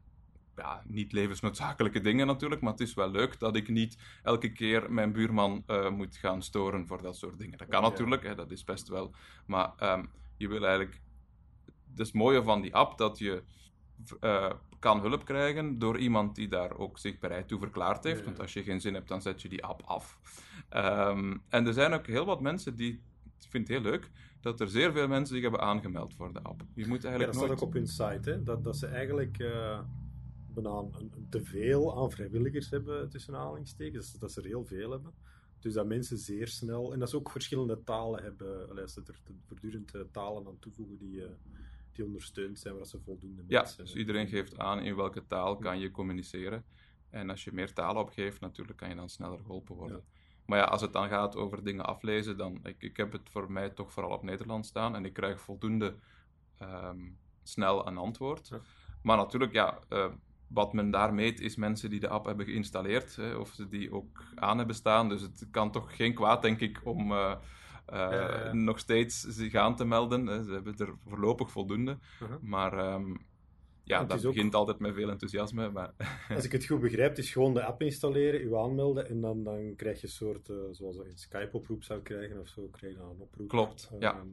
ja, 0.56 0.82
niet 0.86 1.12
levensnoodzakelijke 1.12 2.02
dingen 2.02 2.28
natuurlijk, 2.28 2.62
maar 2.62 2.72
het 2.72 2.82
is 2.82 2.94
wel 2.94 3.12
leuk 3.12 3.40
dat 3.40 3.56
ik 3.56 3.70
niet 3.70 3.98
elke 4.24 4.52
keer 4.52 4.92
mijn 4.92 5.12
buurman 5.12 5.64
uh, 5.68 5.90
moet 5.90 6.16
gaan 6.16 6.42
storen 6.42 6.88
voor 6.88 7.02
dat 7.02 7.18
soort 7.18 7.38
dingen. 7.38 7.58
Dat 7.58 7.68
kan 7.68 7.82
Ja. 7.82 7.90
natuurlijk, 7.90 8.24
hè, 8.24 8.36
dat 8.36 8.52
is 8.52 8.64
best 8.64 8.88
wel. 8.88 9.14
Maar 9.46 9.74
um, 9.80 10.10
je 10.38 10.48
wil 10.48 10.66
eigenlijk. 10.66 11.02
Het 11.90 12.00
is 12.00 12.08
het 12.08 12.16
mooie 12.16 12.44
van 12.44 12.62
die 12.62 12.76
app 12.76 12.98
dat 12.98 13.18
je 13.18 13.44
uh, 14.22 14.52
kan 14.80 15.00
hulp 15.00 15.26
krijgen 15.26 15.80
door 15.80 15.98
iemand 15.98 16.36
die 16.36 16.48
daar 16.48 16.78
ook 16.78 16.98
zich 16.98 17.20
bereid 17.20 17.48
toe 17.48 17.60
verklaard 17.60 18.04
heeft. 18.04 18.20
Ja. 18.20 18.26
Want 18.26 18.40
als 18.40 18.54
je 18.54 18.64
geen 18.64 18.82
zin 18.82 18.94
hebt, 18.94 19.08
dan 19.08 19.22
zet 19.22 19.42
je 19.42 19.50
die 19.50 19.64
app 19.64 19.82
af. 19.86 20.20
Um, 20.76 21.42
en 21.50 21.68
er 21.68 21.74
zijn 21.74 21.94
ook 21.94 22.08
heel 22.08 22.26
wat 22.26 22.42
mensen 22.42 22.76
die. 22.76 23.02
Ik 23.40 23.50
vind 23.50 23.68
het 23.68 23.78
heel 23.78 23.92
leuk 23.92 24.10
dat 24.42 24.60
er 24.60 24.68
zeer 24.68 24.92
veel 24.92 25.08
mensen 25.08 25.34
zich 25.36 25.44
hebben 25.44 25.62
aangemeld 25.62 26.14
voor 26.14 26.34
de 26.34 26.42
app. 26.42 26.62
Je 26.74 26.88
moet 26.88 27.02
Ja, 27.02 27.10
eigenlijk 27.10 27.26
dat 27.26 27.36
staat 27.36 27.48
nooit... 27.48 27.62
ook 27.62 27.68
op 27.68 27.74
hun 27.74 27.88
site, 27.88 28.30
hè? 28.30 28.44
Dat, 28.44 28.64
dat 28.64 28.78
ze 28.78 28.88
eigenlijk 28.88 29.40
uh, 29.40 29.80
bijna 30.54 30.84
te 31.30 31.44
veel 31.44 31.98
aan 31.98 32.12
vrijwilligers 32.12 32.70
hebben, 32.70 33.10
tussen 33.10 33.36
aanhalingstekens. 33.36 34.12
Dat, 34.12 34.22
dat 34.22 34.32
ze 34.32 34.42
er 34.42 34.48
heel 34.48 34.66
veel 34.66 34.92
hebben. 34.92 35.14
Dus 35.60 35.74
dat 35.74 35.88
mensen 35.88 36.18
zeer 36.18 36.48
snel, 36.48 36.94
en 36.94 37.00
dat 37.00 37.10
ze 37.10 37.16
ook 37.16 37.32
verschillende 37.32 37.84
talen 37.84 38.24
hebben, 38.24 38.90
ze 38.90 39.02
er 39.08 39.22
voortdurend 39.48 39.96
uh, 39.96 40.02
talen 40.12 40.48
aan 40.48 40.60
toevoegen 40.60 40.98
die, 40.98 41.16
uh, 41.16 41.26
die 41.92 42.06
ondersteund 42.06 42.60
zijn, 42.60 42.76
waar 42.76 42.86
ze 42.86 43.00
voldoende 43.00 43.44
Ja, 43.48 43.62
mensen 43.62 43.84
dus 43.84 43.96
iedereen 43.96 44.28
geeft 44.28 44.58
aan 44.58 44.80
in 44.80 44.96
welke 44.96 45.28
taal 45.28 45.58
kan 45.58 45.80
je 45.80 45.92
communiceren. 45.92 46.66
En 47.10 47.30
als 47.30 47.44
je 47.44 47.52
meer 47.52 47.74
talen 47.74 48.02
opgeeft, 48.02 48.40
natuurlijk 48.40 48.78
kan 48.78 48.90
je 48.90 48.96
dan 48.96 49.10
sneller 49.10 49.40
geholpen 49.40 49.76
worden. 49.76 49.98
Ja. 49.98 50.04
Maar 50.46 50.58
ja, 50.58 50.66
als 50.66 50.82
het 50.82 50.94
dan 50.94 51.10
gaat 51.10 51.36
over 51.36 51.64
dingen 51.64 51.86
aflezen, 51.86 52.38
dan... 52.38 52.60
Ik, 52.64 52.82
ik 52.82 52.98
heb 52.98 53.12
het 53.12 53.30
voor 53.30 53.52
mij 53.52 53.70
toch 53.70 53.92
vooral 53.92 54.12
op 54.12 54.24
Nederlands 54.24 54.68
staan. 54.68 54.96
En 54.96 55.06
ik 55.06 55.14
krijg 55.14 55.42
voldoende 55.42 55.96
um, 56.62 57.18
snel 57.44 57.88
een 57.88 57.98
antwoord. 57.98 58.48
Ja. 58.48 58.60
Maar 59.04 59.18
natuurlijk, 59.18 59.54
ja... 59.54 59.80
Uh, 59.90 60.14
wat 60.54 60.74
men 60.74 60.92
daar 60.92 61.14
meet 61.14 61.40
is 61.40 61.56
mensen 61.56 61.90
die 61.90 62.00
de 62.00 62.08
app 62.08 62.26
hebben 62.26 62.46
geïnstalleerd. 62.46 63.16
Hè, 63.16 63.36
of 63.36 63.50
ze 63.50 63.68
die 63.68 63.94
ook 63.94 64.24
aan 64.36 64.58
hebben 64.58 64.76
staan. 64.76 65.10
Dus 65.10 65.22
het 65.22 65.48
kan 65.52 65.72
toch 65.72 65.96
geen 65.96 66.14
kwaad, 66.14 66.42
denk 66.42 66.60
ik, 66.60 66.82
om... 66.84 67.12
Uh, 67.12 67.36
uh, 67.94 67.96
ja, 67.96 68.46
ja. 68.46 68.54
nog 68.54 68.80
steeds 68.80 69.22
zich 69.22 69.56
aan 69.56 69.76
te 69.76 69.86
melden. 69.86 70.28
Hè. 70.28 70.44
Ze 70.44 70.52
hebben 70.52 70.78
er 70.78 70.96
voorlopig 71.08 71.52
voldoende. 71.52 71.98
Uh-huh. 72.22 72.38
Maar 72.42 72.94
um, 72.94 73.26
ja, 73.84 74.04
dat 74.04 74.22
begint 74.22 74.54
ook... 74.54 74.60
altijd 74.60 74.80
met 74.80 74.94
veel 74.94 75.10
enthousiasme. 75.10 75.70
Maar... 75.70 75.94
Als 76.36 76.46
ik 76.46 76.52
het 76.52 76.66
goed 76.66 76.82
begrijp, 76.82 77.18
is 77.18 77.32
gewoon 77.32 77.54
de 77.54 77.64
app 77.64 77.82
installeren, 77.82 78.42
u 78.42 78.56
aanmelden 78.56 79.10
en 79.10 79.22
dan, 79.22 79.44
dan 79.44 79.74
krijg 79.76 80.02
je 80.02 80.08
een 80.08 80.14
soort, 80.14 80.50
uh, 80.50 80.58
zoals 80.72 80.96
je 80.96 81.06
een 81.06 81.18
Skype-oproep 81.18 81.84
zou 81.84 82.02
krijgen 82.02 82.40
of 82.40 82.48
zo, 82.48 82.68
krijg 82.72 82.94
je 82.94 83.00
dan 83.00 83.10
een 83.10 83.22
oproep. 83.22 83.48
Klopt, 83.48 83.90
uh, 83.94 84.00
ja. 84.00 84.24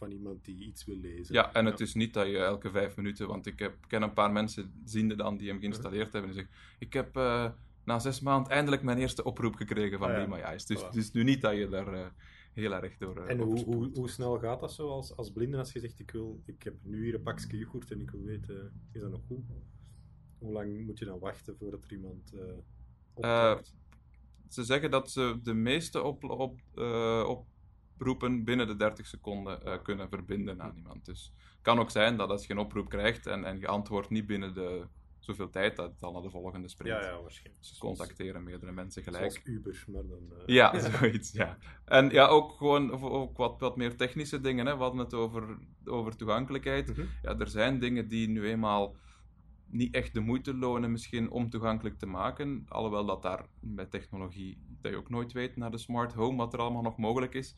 Van 0.00 0.10
iemand 0.10 0.44
die 0.44 0.66
iets 0.66 0.84
wil 0.84 0.96
lezen. 0.96 1.34
Ja, 1.34 1.52
en 1.52 1.64
het 1.64 1.80
is 1.80 1.94
niet 1.94 2.14
dat 2.14 2.26
je 2.26 2.38
elke 2.38 2.70
vijf 2.70 2.96
minuten, 2.96 3.28
want 3.28 3.46
ik 3.46 3.58
heb, 3.58 3.74
ken 3.86 4.02
een 4.02 4.12
paar 4.12 4.32
mensen, 4.32 4.72
ziende 4.84 5.16
dan, 5.16 5.36
die 5.36 5.48
hem 5.48 5.58
geïnstalleerd 5.58 6.12
hebben 6.12 6.30
en 6.30 6.36
zeggen, 6.36 6.54
ik 6.78 6.92
heb 6.92 7.16
uh, 7.16 7.50
na 7.84 7.98
zes 7.98 8.20
maanden 8.20 8.52
eindelijk 8.52 8.82
mijn 8.82 8.98
eerste 8.98 9.24
oproep 9.24 9.54
gekregen 9.54 9.98
van 9.98 10.10
ah, 10.10 10.16
Be 10.16 10.28
My 10.28 10.40
Eyes. 10.40 10.66
Dus 10.66 10.82
het 10.82 10.96
is 10.96 11.12
nu 11.12 11.24
niet 11.24 11.40
dat 11.40 11.56
je 11.56 11.68
daar 11.68 11.94
uh, 11.94 12.06
heel 12.52 12.72
erg 12.72 12.96
door. 12.98 13.18
Uh, 13.18 13.30
en 13.30 13.38
hoe, 13.38 13.64
hoe, 13.64 13.90
hoe, 13.94 14.08
snel 14.08 14.38
gaat 14.38 14.60
dat 14.60 14.72
zo 14.72 14.88
als, 14.88 15.16
als 15.16 15.32
blinde 15.32 15.58
als 15.58 15.72
je 15.72 15.80
zegt: 15.80 15.98
ik, 15.98 16.10
wil, 16.10 16.42
ik 16.44 16.62
heb 16.62 16.74
nu 16.82 17.04
hier 17.04 17.14
een 17.14 17.22
pakje 17.22 17.58
yoghurt 17.58 17.90
en 17.90 18.00
ik 18.00 18.10
wil 18.10 18.22
weten, 18.22 18.72
is 18.92 19.00
dat 19.00 19.10
nog 19.10 19.22
goed? 19.26 19.44
Hoe 20.38 20.52
lang 20.52 20.86
moet 20.86 20.98
je 20.98 21.04
dan 21.04 21.18
wachten 21.18 21.56
voordat 21.56 21.84
er 21.84 21.92
iemand 21.92 22.32
opkomt? 23.14 23.74
ze 24.48 24.64
zeggen 24.64 24.90
dat 24.90 25.10
ze 25.10 25.38
de 25.42 25.54
meeste 25.54 26.02
op, 26.02 26.24
op, 26.24 26.60
uh, 26.74 27.28
oproepen 28.00 28.44
binnen 28.44 28.66
de 28.66 28.76
30 28.76 29.06
seconden 29.06 29.60
uh, 29.64 29.74
kunnen 29.82 30.08
verbinden 30.08 30.62
aan 30.62 30.76
iemand. 30.76 31.04
Dus 31.04 31.32
het 31.36 31.62
kan 31.62 31.78
ook 31.78 31.90
zijn 31.90 32.16
dat 32.16 32.30
als 32.30 32.46
je 32.46 32.52
een 32.52 32.58
oproep 32.58 32.88
krijgt 32.88 33.26
en, 33.26 33.44
en 33.44 33.58
je 33.58 33.66
antwoordt 33.66 34.10
niet 34.10 34.26
binnen 34.26 34.54
de 34.54 34.86
zoveel 35.18 35.50
tijd 35.50 35.76
dat 35.76 35.90
het 35.90 36.00
dan 36.00 36.12
naar 36.12 36.22
de 36.22 36.30
volgende 36.30 36.68
sprint. 36.68 37.02
Ja, 37.02 37.10
ja, 37.10 37.20
waarschijnlijk. 37.20 37.62
Dus 37.62 37.78
contacteren 37.78 38.42
meerdere 38.42 38.72
mensen 38.72 39.02
gelijk. 39.02 39.32
Zoals 39.32 39.46
Uber, 39.46 39.84
maar 39.86 40.06
dan... 40.06 40.32
Uh... 40.32 40.46
Ja, 40.46 40.78
zoiets, 40.90 41.32
ja. 41.32 41.58
En 41.84 42.10
ja, 42.10 42.26
ook 42.26 42.52
gewoon 42.52 43.02
ook 43.02 43.36
wat, 43.36 43.60
wat 43.60 43.76
meer 43.76 43.96
technische 43.96 44.40
dingen. 44.40 44.66
Hè. 44.66 44.76
We 44.76 44.82
hadden 44.82 45.00
het 45.00 45.14
over, 45.14 45.58
over 45.84 46.16
toegankelijkheid. 46.16 46.96
Mhm. 46.96 47.06
Ja, 47.22 47.38
er 47.38 47.48
zijn 47.48 47.78
dingen 47.78 48.08
die 48.08 48.28
nu 48.28 48.48
eenmaal 48.48 48.96
niet 49.70 49.94
echt 49.94 50.14
de 50.14 50.20
moeite 50.20 50.54
lonen 50.54 50.90
misschien 50.90 51.30
om 51.30 51.50
toegankelijk 51.50 51.98
te 51.98 52.06
maken. 52.06 52.66
Alhoewel 52.68 53.06
dat 53.06 53.22
daar 53.22 53.46
met 53.60 53.90
technologie, 53.90 54.58
dat 54.80 54.90
je 54.90 54.96
ook 54.96 55.10
nooit 55.10 55.32
weet 55.32 55.56
naar 55.56 55.70
de 55.70 55.78
smart 55.78 56.12
home, 56.12 56.36
wat 56.36 56.52
er 56.52 56.60
allemaal 56.60 56.82
nog 56.82 56.96
mogelijk 56.96 57.34
is. 57.34 57.56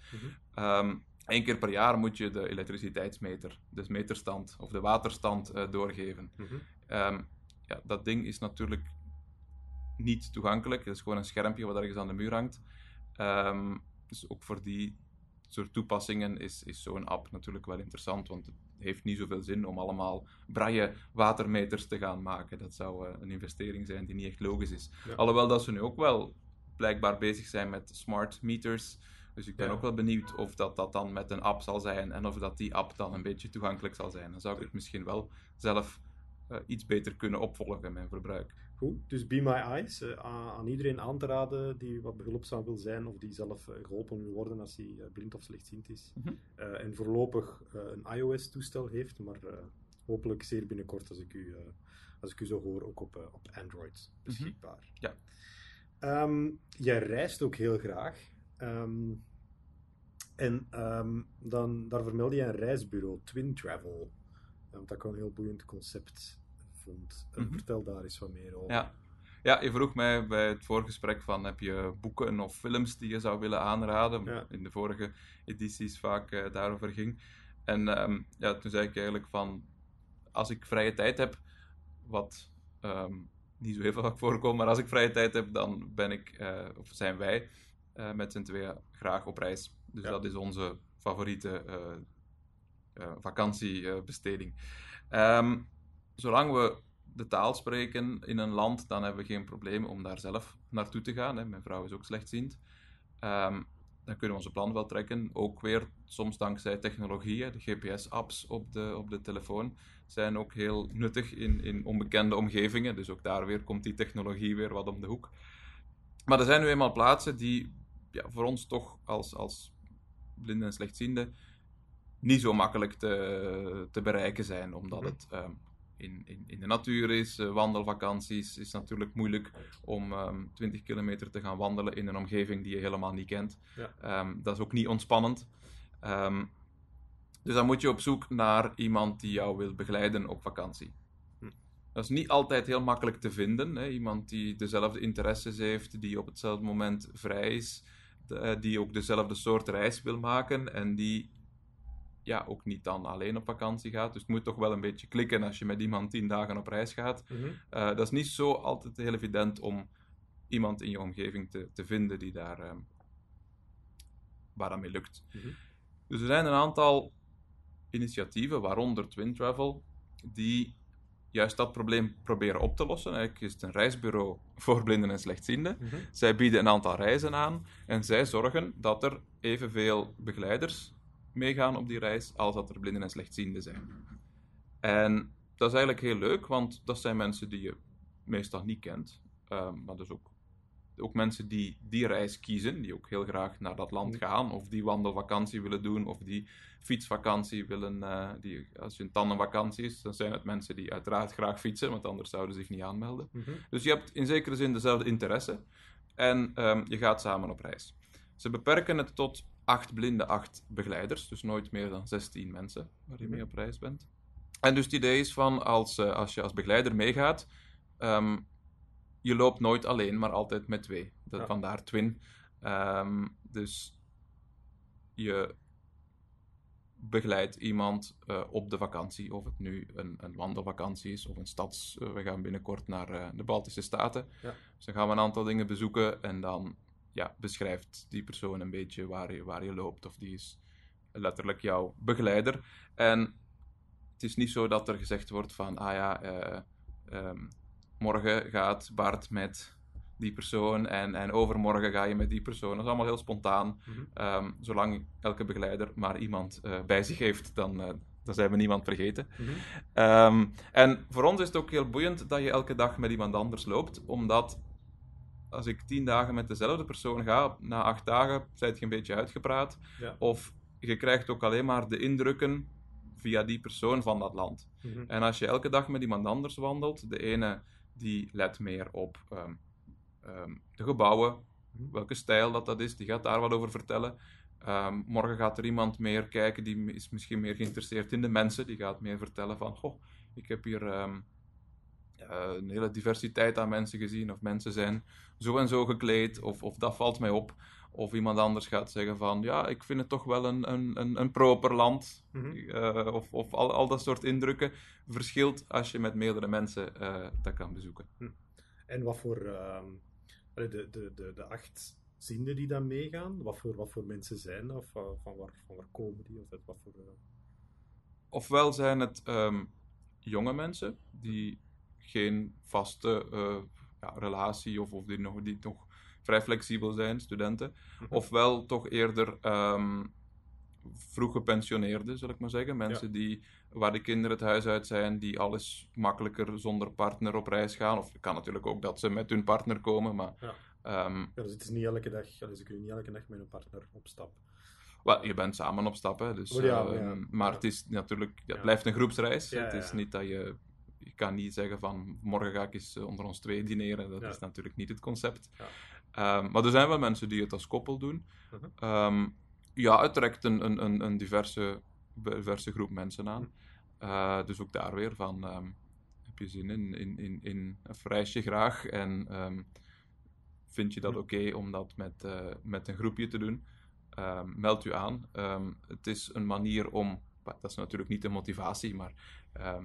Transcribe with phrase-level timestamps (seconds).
[0.58, 5.70] Um, Eén keer per jaar moet je de elektriciteitsmeter, dus meterstand of de waterstand uh,
[5.70, 6.30] doorgeven.
[6.36, 6.60] Mm-hmm.
[6.88, 7.28] Um,
[7.66, 8.90] ja, dat ding is natuurlijk
[9.96, 10.84] niet toegankelijk.
[10.84, 12.62] Het is gewoon een schermpje wat ergens aan de muur hangt.
[13.16, 13.76] Ehm,
[14.06, 14.96] dus ook voor die
[15.48, 19.78] soort toepassingen is, is zo'n app natuurlijk wel interessant, want heeft niet zoveel zin om
[19.78, 22.58] allemaal braille watermeters te gaan maken.
[22.58, 24.90] Dat zou eh, een investering zijn die niet echt logisch is.
[25.08, 25.14] Ja.
[25.14, 26.34] Alhoewel dat ze nu ook wel
[26.76, 28.98] blijkbaar bezig zijn met smart meters.
[29.34, 29.72] Dus ik ben Ja.
[29.72, 32.56] ook wel benieuwd of dat, dat dan met een app zal zijn en of dat
[32.56, 34.30] die app dan een beetje toegankelijk zal zijn.
[34.30, 36.00] Dan zou ik het misschien wel zelf
[36.48, 38.54] eh, iets beter kunnen opvolgen, mijn verbruik.
[38.82, 40.12] Goed, dus Be My Eyes, eh,
[40.58, 44.22] aan iedereen aan te raden die wat behulpzaam wil zijn of die zelf eh, geholpen
[44.22, 46.12] wil worden als hij eh, blind of slechtziend is.
[46.14, 46.34] Mhm.
[46.54, 49.38] En voorlopig een iOS-toestel heeft, maar
[50.06, 51.54] hopelijk zeer binnenkort, als ik u,
[52.20, 54.92] als ik u zo hoor, ook op, op Android beschikbaar.
[54.94, 55.14] Ja.
[55.98, 58.30] Ehm, jij reist ook heel graag.
[58.56, 59.12] Ehm,
[60.34, 64.10] en ehm, dan, daar vermeld je een reisbureau, Twin Travel.
[64.70, 66.41] wat ik wel een heel boeiend concept
[66.84, 67.26] vond.
[67.32, 67.52] Eh, Mhm.
[67.52, 68.72] Vertel daar eens wat meer over.
[68.72, 68.94] Ja.
[69.42, 73.20] ja, je vroeg mij bij het voorgesprek van heb je boeken of films die je
[73.20, 74.24] zou willen aanraden?
[74.24, 74.46] Ja.
[74.48, 75.12] In de vorige
[75.44, 77.22] edities vaak eh, daarover ging.
[77.64, 79.64] En ehm, ja, toen zei ik eigenlijk van
[80.32, 81.38] als ik vrije tijd heb,
[82.06, 83.14] wat ehm,
[83.58, 86.68] niet zo heel vaak voorkomt, maar als ik vrije tijd heb, dan ben ik, eh,
[86.76, 87.48] of zijn wij
[88.14, 89.76] met z'n tweeën graag op reis.
[89.86, 90.10] Dus Ja.
[90.10, 91.64] dat is onze favoriete
[93.20, 94.54] vakantiebesteding.
[95.08, 95.58] Ehm,
[96.14, 96.76] zolang we
[97.14, 101.00] de taal spreken in een land, dan hebben we geen probleem om daar zelf naartoe
[101.00, 101.36] te gaan.
[101.36, 101.44] Hè.
[101.44, 102.58] Mijn vrouw is ook slechtziend.
[103.18, 103.62] Ehm,
[104.04, 105.30] dan kunnen we onze plan wel trekken.
[105.32, 107.42] Ook weer soms dankzij technologie.
[107.42, 107.50] hè.
[107.50, 109.76] De GPS-apps op de, op de telefoon
[110.06, 112.96] zijn ook heel nuttig in, in onbekende omgevingen.
[112.96, 115.30] Dus ook daar weer komt die technologie weer wat om de hoek.
[116.24, 117.72] Maar er zijn nu eenmaal plaatsen die
[118.10, 119.72] ja, voor ons toch als, als
[120.34, 121.34] blinden en slechtzienden
[122.18, 125.10] niet zo makkelijk te, te bereiken zijn, omdat Mhm.
[125.10, 125.50] het ehm,
[126.02, 127.38] in, in, in de natuur is.
[127.38, 129.50] Eh, wandelvakanties is natuurlijk moeilijk
[129.84, 133.58] om ehm 20 kilometer te gaan wandelen in een omgeving die je helemaal niet kent.
[133.76, 133.94] Ja.
[134.00, 135.48] Ehm, dat is ook niet ontspannend.
[136.00, 136.44] Ehm,
[137.42, 140.92] dus dan moet je op zoek naar iemand die jou wil begeleiden op vakantie.
[141.38, 141.50] Hm.
[141.92, 143.76] Dat is niet altijd heel makkelijk te vinden.
[143.76, 143.88] Hè?
[143.88, 147.84] Iemand die dezelfde interesses heeft, die op hetzelfde moment vrij is,
[148.26, 151.30] de- eh, die ook dezelfde soort reis wil maken en die
[152.22, 154.12] ja, ook niet dan alleen op vakantie gaat.
[154.12, 156.66] Dus het moet toch wel een beetje klikken als je met iemand tien dagen op
[156.66, 157.24] reis gaat.
[157.28, 157.48] Mhm.
[157.70, 159.88] Eh, dat is niet zo altijd heel evident om
[160.48, 162.76] iemand in je omgeving te, te vinden die daar, ehm,
[164.52, 165.24] waar dat mee lukt.
[165.32, 165.48] Mhm.
[166.06, 167.12] Dus er zijn een aantal
[167.90, 169.84] initiatieven, waaronder Twin Travel,
[170.24, 170.74] die
[171.30, 173.12] juist dat probleem proberen op te lossen.
[173.14, 175.76] Eigenlijk is het een reisbureau voor blinden en slechtzienden.
[175.80, 175.96] Mhm.
[176.12, 180.94] Zij bieden een aantal reizen aan en zij zorgen dat er evenveel begeleiders
[181.34, 183.90] meegaan op die reis als dat er blinden en slechtzienden zijn.
[184.80, 187.76] En dat is eigenlijk heel leuk, want dat zijn mensen die je
[188.24, 189.20] meestal niet kent.
[189.48, 190.30] Ehm, maar dus ook,
[190.96, 194.68] ook mensen die die reis kiezen, die ook heel graag naar dat land gaan, of
[194.68, 196.48] die wandelvakantie willen doen, of die
[196.80, 198.02] fietsvakantie willen.
[198.02, 201.90] eh, die, als je een tandemvakantie is, dan zijn het mensen die uiteraard graag fietsen,
[201.90, 203.28] want anders zouden ze zich niet aanmelden.
[203.32, 203.50] Mhm.
[203.70, 205.60] Dus je hebt in zekere zin dezelfde interesse
[206.14, 207.94] en ehm, je gaat samen op reis.
[208.36, 213.20] Ze beperken het tot acht blinden, acht begeleiders, dus nooit meer dan 16 mensen waar
[213.20, 214.06] je mee op reis bent.
[214.60, 217.46] En dus het idee is van als, eh, als je als begeleider meegaat,
[217.96, 218.38] ehm,
[219.20, 221.12] je loopt nooit alleen, maar altijd met twee.
[221.24, 221.46] Dat, Ja.
[221.46, 222.20] Vandaar twin.
[222.60, 223.98] Ehm, dus
[225.14, 225.54] je
[226.94, 231.46] begeleidt iemand eh, op de vakantie, of het nu een, een wandelvakantie is of een
[231.46, 231.98] stads...
[231.98, 234.28] eh, we gaan binnenkort naar de Baltische Staten.
[234.42, 234.54] Ja.
[234.76, 236.76] Dus dan gaan we een aantal dingen bezoeken en dan
[237.12, 240.06] ja, beschrijft die persoon een beetje waar je, waar je loopt.
[240.06, 240.58] Of die is
[241.12, 242.64] letterlijk jouw begeleider.
[242.94, 243.34] En
[244.12, 246.60] het is niet zo dat er gezegd wordt van, ah ja, eh,
[247.04, 247.38] ehm,
[247.98, 249.76] morgen gaat Bart met
[250.16, 252.70] die persoon en, en overmorgen ga je met die persoon.
[252.70, 253.80] Dat is allemaal heel spontaan.
[253.84, 254.00] Mhm.
[254.14, 257.88] Ehm, zolang elke begeleider maar iemand eh, bij zich heeft, dan, eh,
[258.24, 259.28] dan zijn we niemand vergeten.
[259.38, 259.50] Mhm.
[259.92, 263.34] Ehm, en voor ons is het ook heel boeiend dat je elke dag met iemand
[263.34, 264.58] anders loopt, omdat
[265.52, 269.14] als ik tien dagen met dezelfde persoon ga, na acht dagen zijt je een beetje
[269.14, 269.78] uitgepraat.
[270.00, 270.16] Ja.
[270.18, 272.68] Of je krijgt ook alleen maar de indrukken
[273.16, 274.68] via die persoon van dat land.
[274.82, 275.04] Mhm.
[275.06, 277.62] En als je elke dag met iemand anders wandelt, de ene
[277.92, 279.54] die let meer op ehm,
[280.20, 281.36] ehm, de gebouwen,
[281.72, 281.92] Mhm.
[281.92, 284.18] welke stijl dat, dat is, die gaat daar wat over vertellen.
[284.58, 288.66] Ehm, morgen gaat er iemand meer kijken, die is misschien meer geïnteresseerd in de mensen,
[288.66, 290.02] die gaat meer vertellen van, goh,
[290.34, 290.82] ik heb hier
[292.28, 295.04] een hele diversiteit aan mensen gezien, of mensen zijn
[295.38, 297.54] zo en zo gekleed, of, of dat valt mij op.
[297.94, 301.20] Of iemand anders gaat zeggen van, ja, ik vind het toch wel een, een, een,
[301.20, 302.24] een proper land.
[302.30, 302.56] Mhm.
[302.56, 304.72] Eh, of of al, al dat soort indrukken
[305.08, 308.06] verschilt als je met meerdere mensen eh, dat kan bezoeken.
[308.86, 309.84] En wat voor ehm,
[310.54, 314.70] de, de, de, de acht zienden die dan meegaan, wat voor, wat voor mensen zijn?
[314.70, 316.40] Of uh, van, waar, van waar komen die?
[316.40, 317.02] Of wat voor, uh...
[318.28, 319.70] Ofwel zijn het um,
[320.18, 321.58] jonge mensen die
[322.02, 323.56] geen vaste uh,
[324.00, 325.86] ja, relatie of, of die, nog, die nog
[326.20, 327.74] vrij flexibel zijn, studenten.
[328.00, 328.14] Mhm.
[328.14, 330.12] Ofwel toch eerder um,
[330.92, 332.76] vroeg gepensioneerden, zal ik maar zeggen.
[332.76, 333.12] Mensen ja.
[333.12, 337.76] die, waar de kinderen het huis uit zijn, die alles makkelijker zonder partner op reis
[337.76, 337.98] gaan.
[337.98, 340.34] Of het kan natuurlijk ook dat ze met hun partner komen, maar...
[340.40, 343.38] Ja, um, ja dus het is niet elke dag, ze kunnen niet elke dag met
[343.38, 344.32] een partner op stap.
[345.04, 347.16] Well, je bent samen op stap, hè, dus, oh, ja, uh, ja.
[347.30, 349.50] maar het is natuurlijk, het blijft een groepsreis.
[349.50, 350.54] het is niet dat je,
[351.12, 354.10] je kan niet zeggen van morgen ga ik eens onder ons twee dineren.
[354.10, 355.50] Dat is natuurlijk niet het concept.
[355.58, 358.26] Um, maar er zijn wel mensen die het als koppel doen.
[358.50, 358.90] Mhm.
[358.90, 359.36] Um,
[359.74, 361.80] ja, het trekt een, een, een diverse,
[362.14, 363.50] diverse groep mensen aan.
[364.02, 365.76] Uh, dus ook daar weer van, um,
[366.22, 369.28] heb je zin in, in, in, in een reisje graag en
[370.66, 373.64] vind je dat oké okay om dat met, uh, met een groepje te doen?
[374.44, 375.28] Meld u aan.
[375.86, 379.12] het is een manier om, dat is natuurlijk niet de motivatie, maar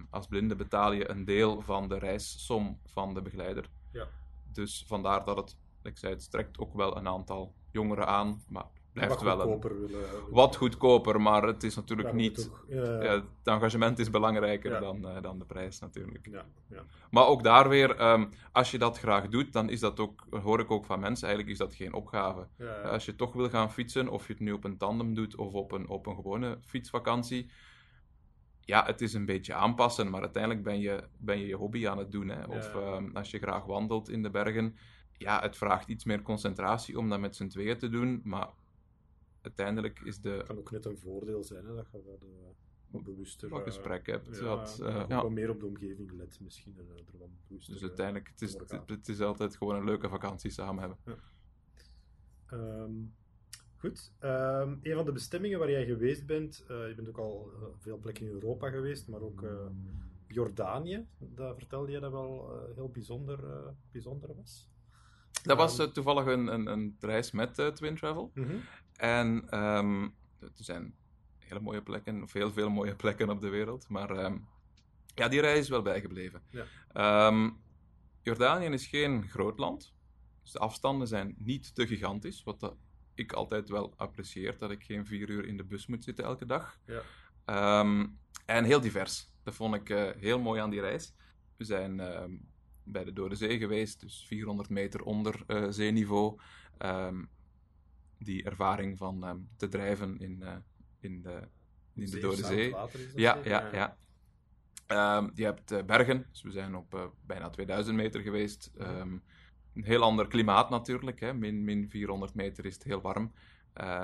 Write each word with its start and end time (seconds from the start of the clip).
als 0.10 0.28
blinde 0.28 0.56
betaal 0.56 0.91
je 0.91 1.10
een 1.10 1.26
deel 1.26 1.62
van 1.62 1.88
de 1.88 1.98
reissom 1.98 2.80
van 2.86 3.13
de 3.13 3.22
begeleider. 3.22 3.70
Ja. 3.91 4.08
Dus 4.52 4.84
vandaar 4.88 5.26
dat 5.26 5.38
het, 5.38 5.58
ik 5.84 5.98
zei, 5.98 6.13
het 6.13 6.32
trekt 6.32 6.60
ook 6.60 6.74
wel 6.74 6.98
een 6.98 7.08
aantal 7.08 7.54
jongeren 7.72 8.08
aan, 8.08 8.43
maar 8.50 8.65
blijft 8.98 9.24
wat 9.24 9.24
wel 9.24 9.40
goedkoper 9.40 9.72
een, 9.72 9.78
willen, 9.78 10.00
willen, 10.00 10.30
wat 10.30 10.56
goedkoper, 10.56 11.22
maar 11.22 11.44
het 11.44 11.64
is 11.64 11.76
natuurlijk 11.76 12.14
niet. 12.14 12.52
ja, 12.68 12.78
het 13.02 13.24
engagement 13.44 14.00
is 14.00 14.10
belangrijker 14.10 14.80
dan, 14.80 14.98
uh, 14.98 15.22
dan 15.22 15.40
de 15.40 15.46
prijs 15.46 15.80
natuurlijk. 15.80 16.28
ja, 16.32 16.46
ja. 16.70 16.84
Maar 17.12 17.26
ook 17.26 17.44
daar 17.44 17.70
weer, 17.70 18.12
um, 18.12 18.30
als 18.52 18.72
je 18.72 18.78
dat 18.78 19.00
graag 19.00 19.28
doet, 19.28 19.54
dan 19.54 19.70
is 19.70 19.80
dat 19.80 20.00
ook, 20.00 20.26
hoor 20.30 20.60
ik 20.60 20.72
ook 20.72 20.86
van 20.86 21.00
mensen, 21.00 21.28
eigenlijk 21.28 21.58
is 21.58 21.64
dat 21.66 21.76
geen 21.76 21.94
opgave. 21.94 22.48
Als 22.84 23.06
je 23.06 23.16
toch 23.16 23.34
wil 23.34 23.50
gaan 23.50 23.72
fietsen, 23.72 24.10
of 24.10 24.28
je 24.28 24.34
het 24.34 24.42
nu 24.42 24.52
op 24.52 24.64
een 24.64 24.78
tandem 24.78 25.14
doet 25.14 25.36
of 25.36 25.54
op 25.54 25.72
een, 25.72 25.90
op 25.90 26.06
een 26.06 26.16
gewone 26.16 26.58
fietsvakantie, 26.62 27.50
ja, 28.68 28.86
het 28.86 29.02
is 29.02 29.14
een 29.14 29.26
beetje 29.26 29.54
aanpassen, 29.54 30.10
maar 30.10 30.22
uiteindelijk 30.22 30.64
ben 30.64 30.80
je 30.80 31.04
ben 31.18 31.40
je, 31.40 31.48
je 31.48 31.56
hobby 31.56 31.88
aan 31.88 31.98
het 31.98 32.12
doen. 32.12 32.30
Hè? 32.30 32.44
Of 32.44 32.74
Ja. 32.74 32.96
um, 32.96 33.16
als 33.16 33.32
je 33.32 33.40
graag 33.40 33.66
wandelt 33.66 34.10
in 34.10 34.24
de 34.24 34.30
bergen, 34.30 34.76
ja, 35.18 35.42
het 35.42 35.58
vraagt 35.58 35.90
iets 35.90 36.04
meer 36.04 36.22
concentratie 36.22 36.98
om 36.98 37.10
dat 37.10 37.20
met 37.20 37.36
z'n 37.36 37.48
tweeën 37.48 37.78
te 37.78 37.90
doen, 37.90 38.22
maar 38.24 38.48
uiteindelijk 39.48 40.00
is 40.00 40.22
de, 40.22 40.30
Het 40.30 40.44
kan 40.44 40.58
ook 40.58 40.72
net 40.72 40.86
een 40.86 40.98
voordeel 40.98 41.44
zijn 41.44 41.66
hè, 41.66 41.76
dat 41.76 41.88
je 41.92 42.02
wat, 42.06 42.24
wat 42.92 43.04
bewuster... 43.04 43.50
wat 43.50 43.60
eh, 43.60 43.66
gesprek 43.66 44.06
hebt. 44.06 44.38
ja, 44.38 44.44
wat, 44.44 44.80
uh, 44.82 45.06
ja. 45.08 45.22
wat 45.22 45.32
meer 45.32 45.50
op 45.50 45.60
de 45.60 45.66
omgeving 45.66 46.12
let 46.12 46.40
misschien. 46.40 46.76
En, 46.78 46.86
er 46.90 47.18
wat 47.18 47.30
bewuster, 47.48 47.74
Dus 47.74 47.82
eh, 47.82 47.88
uiteindelijk, 47.88 48.28
het 48.28 48.42
is, 48.42 48.54
het, 48.54 48.82
het 48.86 49.08
is 49.08 49.22
altijd 49.22 49.56
gewoon 49.56 49.76
een 49.76 49.84
leuke 49.84 50.10
vakantie 50.10 50.52
samen 50.52 50.80
hebben. 50.80 51.20
Um, 52.54 53.14
goed. 53.78 54.12
Um, 54.20 54.80
een 54.82 54.96
van 54.96 55.06
de 55.06 55.12
bestemmingen 55.12 55.60
waar 55.60 55.72
jij 55.72 55.86
geweest 55.86 56.26
bent, 56.26 56.66
uh, 56.72 56.88
je 56.88 56.96
bent 56.96 57.08
ook 57.08 57.18
al 57.18 57.52
uh, 57.54 57.64
veel 57.78 57.98
plekken 57.98 58.26
in 58.26 58.32
Europa 58.32 58.70
geweest, 58.70 59.08
maar 59.08 59.22
ook 59.22 59.46
Jordanië. 60.28 61.08
Dat 61.18 61.58
vertelde 61.58 61.92
je 61.92 62.00
dat 62.00 62.12
wel 62.12 62.60
heel 62.76 62.90
bijzonder, 62.90 63.40
bijzonder 63.92 64.36
was? 64.36 64.70
Dat 65.48 65.58
was 65.58 65.80
uh, 65.80 65.86
toevallig 65.86 66.26
een, 66.26 66.48
een, 66.48 66.68
een 66.68 66.96
reis 67.00 67.32
met 67.32 67.60
uh, 67.60 67.68
Twin 67.68 67.96
Travel. 67.96 68.32
Mm 68.34 68.44
-hmm. 68.44 68.62
En 68.94 69.58
um, 69.64 70.04
er 70.40 70.50
zijn 70.54 70.96
hele 71.38 71.60
mooie 71.60 71.82
plekken, 71.82 72.24
of 72.24 72.34
heel 72.34 72.52
veel 72.52 72.70
mooie 72.70 72.96
plekken 73.04 73.30
op 73.30 73.42
de 73.42 73.50
wereld. 73.50 73.90
Maar 73.90 74.10
um, 74.26 74.48
ja, 75.16 75.28
die 75.28 75.42
reis 75.42 75.60
is 75.60 75.70
wel 75.70 75.82
bijgebleven. 75.82 76.42
Ja. 76.50 77.28
Um, 77.28 77.62
Jordanië 78.22 78.66
is 78.66 78.88
geen 78.88 79.30
groot 79.30 79.58
land. 79.58 79.94
Dus 80.42 80.52
de 80.52 80.60
afstanden 80.60 81.08
zijn 81.08 81.36
niet 81.38 81.76
te 81.76 81.88
gigantisch. 81.88 82.44
Wat 82.44 82.60
dat 82.60 82.76
ik 83.14 83.34
altijd 83.34 83.70
wel 83.70 83.94
apprecieer. 83.98 84.58
Dat 84.58 84.72
ik 84.72 84.84
geen 84.84 85.06
vier 85.06 85.30
uur 85.30 85.46
in 85.46 85.58
de 85.58 85.64
bus 85.64 85.88
moet 85.88 86.04
zitten 86.04 86.26
elke 86.26 86.46
dag. 86.46 86.80
Ja. 86.86 87.82
en 88.46 88.64
heel 88.64 88.82
divers. 88.82 89.32
Dat 89.44 89.56
vond 89.56 89.76
ik 89.76 89.90
uh, 89.90 90.10
heel 90.18 90.40
mooi 90.40 90.62
aan 90.62 90.70
die 90.70 90.82
reis. 90.82 91.14
We 91.58 91.64
zijn 91.64 92.00
bij 92.88 93.04
de 93.04 93.13
Dode 93.13 93.36
Zee 93.36 93.58
geweest, 93.58 94.00
dus 94.00 94.26
400 94.28 94.69
meter 94.69 95.02
onder 95.02 95.43
uh, 95.47 95.65
zeeniveau. 95.69 96.39
Um, 96.80 97.30
die 98.19 98.43
ervaring 98.43 98.97
van 98.97 99.28
um, 99.28 99.50
te 99.58 99.67
drijven 99.67 100.19
in, 100.19 100.39
uh, 100.43 100.56
in 101.00 101.21
de, 101.21 101.41
in 101.93 102.06
de 102.06 102.19
Dode 102.19 102.45
Zee. 102.45 102.76
Ja, 103.15 103.38
ja, 103.43 103.69
ja. 103.71 103.97
Um, 105.17 105.32
je 105.34 105.43
hebt 105.43 105.71
uh, 105.71 105.84
bergen, 105.84 106.26
dus 106.32 106.41
we 106.41 106.52
zijn 106.52 106.76
op 106.76 107.13
bijna 107.26 107.50
2000 107.50 107.95
meter 107.95 108.21
geweest. 108.21 108.71
een 108.78 109.21
heel 109.73 110.02
ander 110.02 110.28
klimaat 110.28 110.69
natuurlijk, 110.69 111.19
hè. 111.19 111.34
Min, 111.34 111.63
min 111.63 111.89
400 111.89 112.34
meter 112.34 112.65
is 112.65 112.73
het 112.73 112.84
heel 112.84 113.02
warm. 113.02 113.32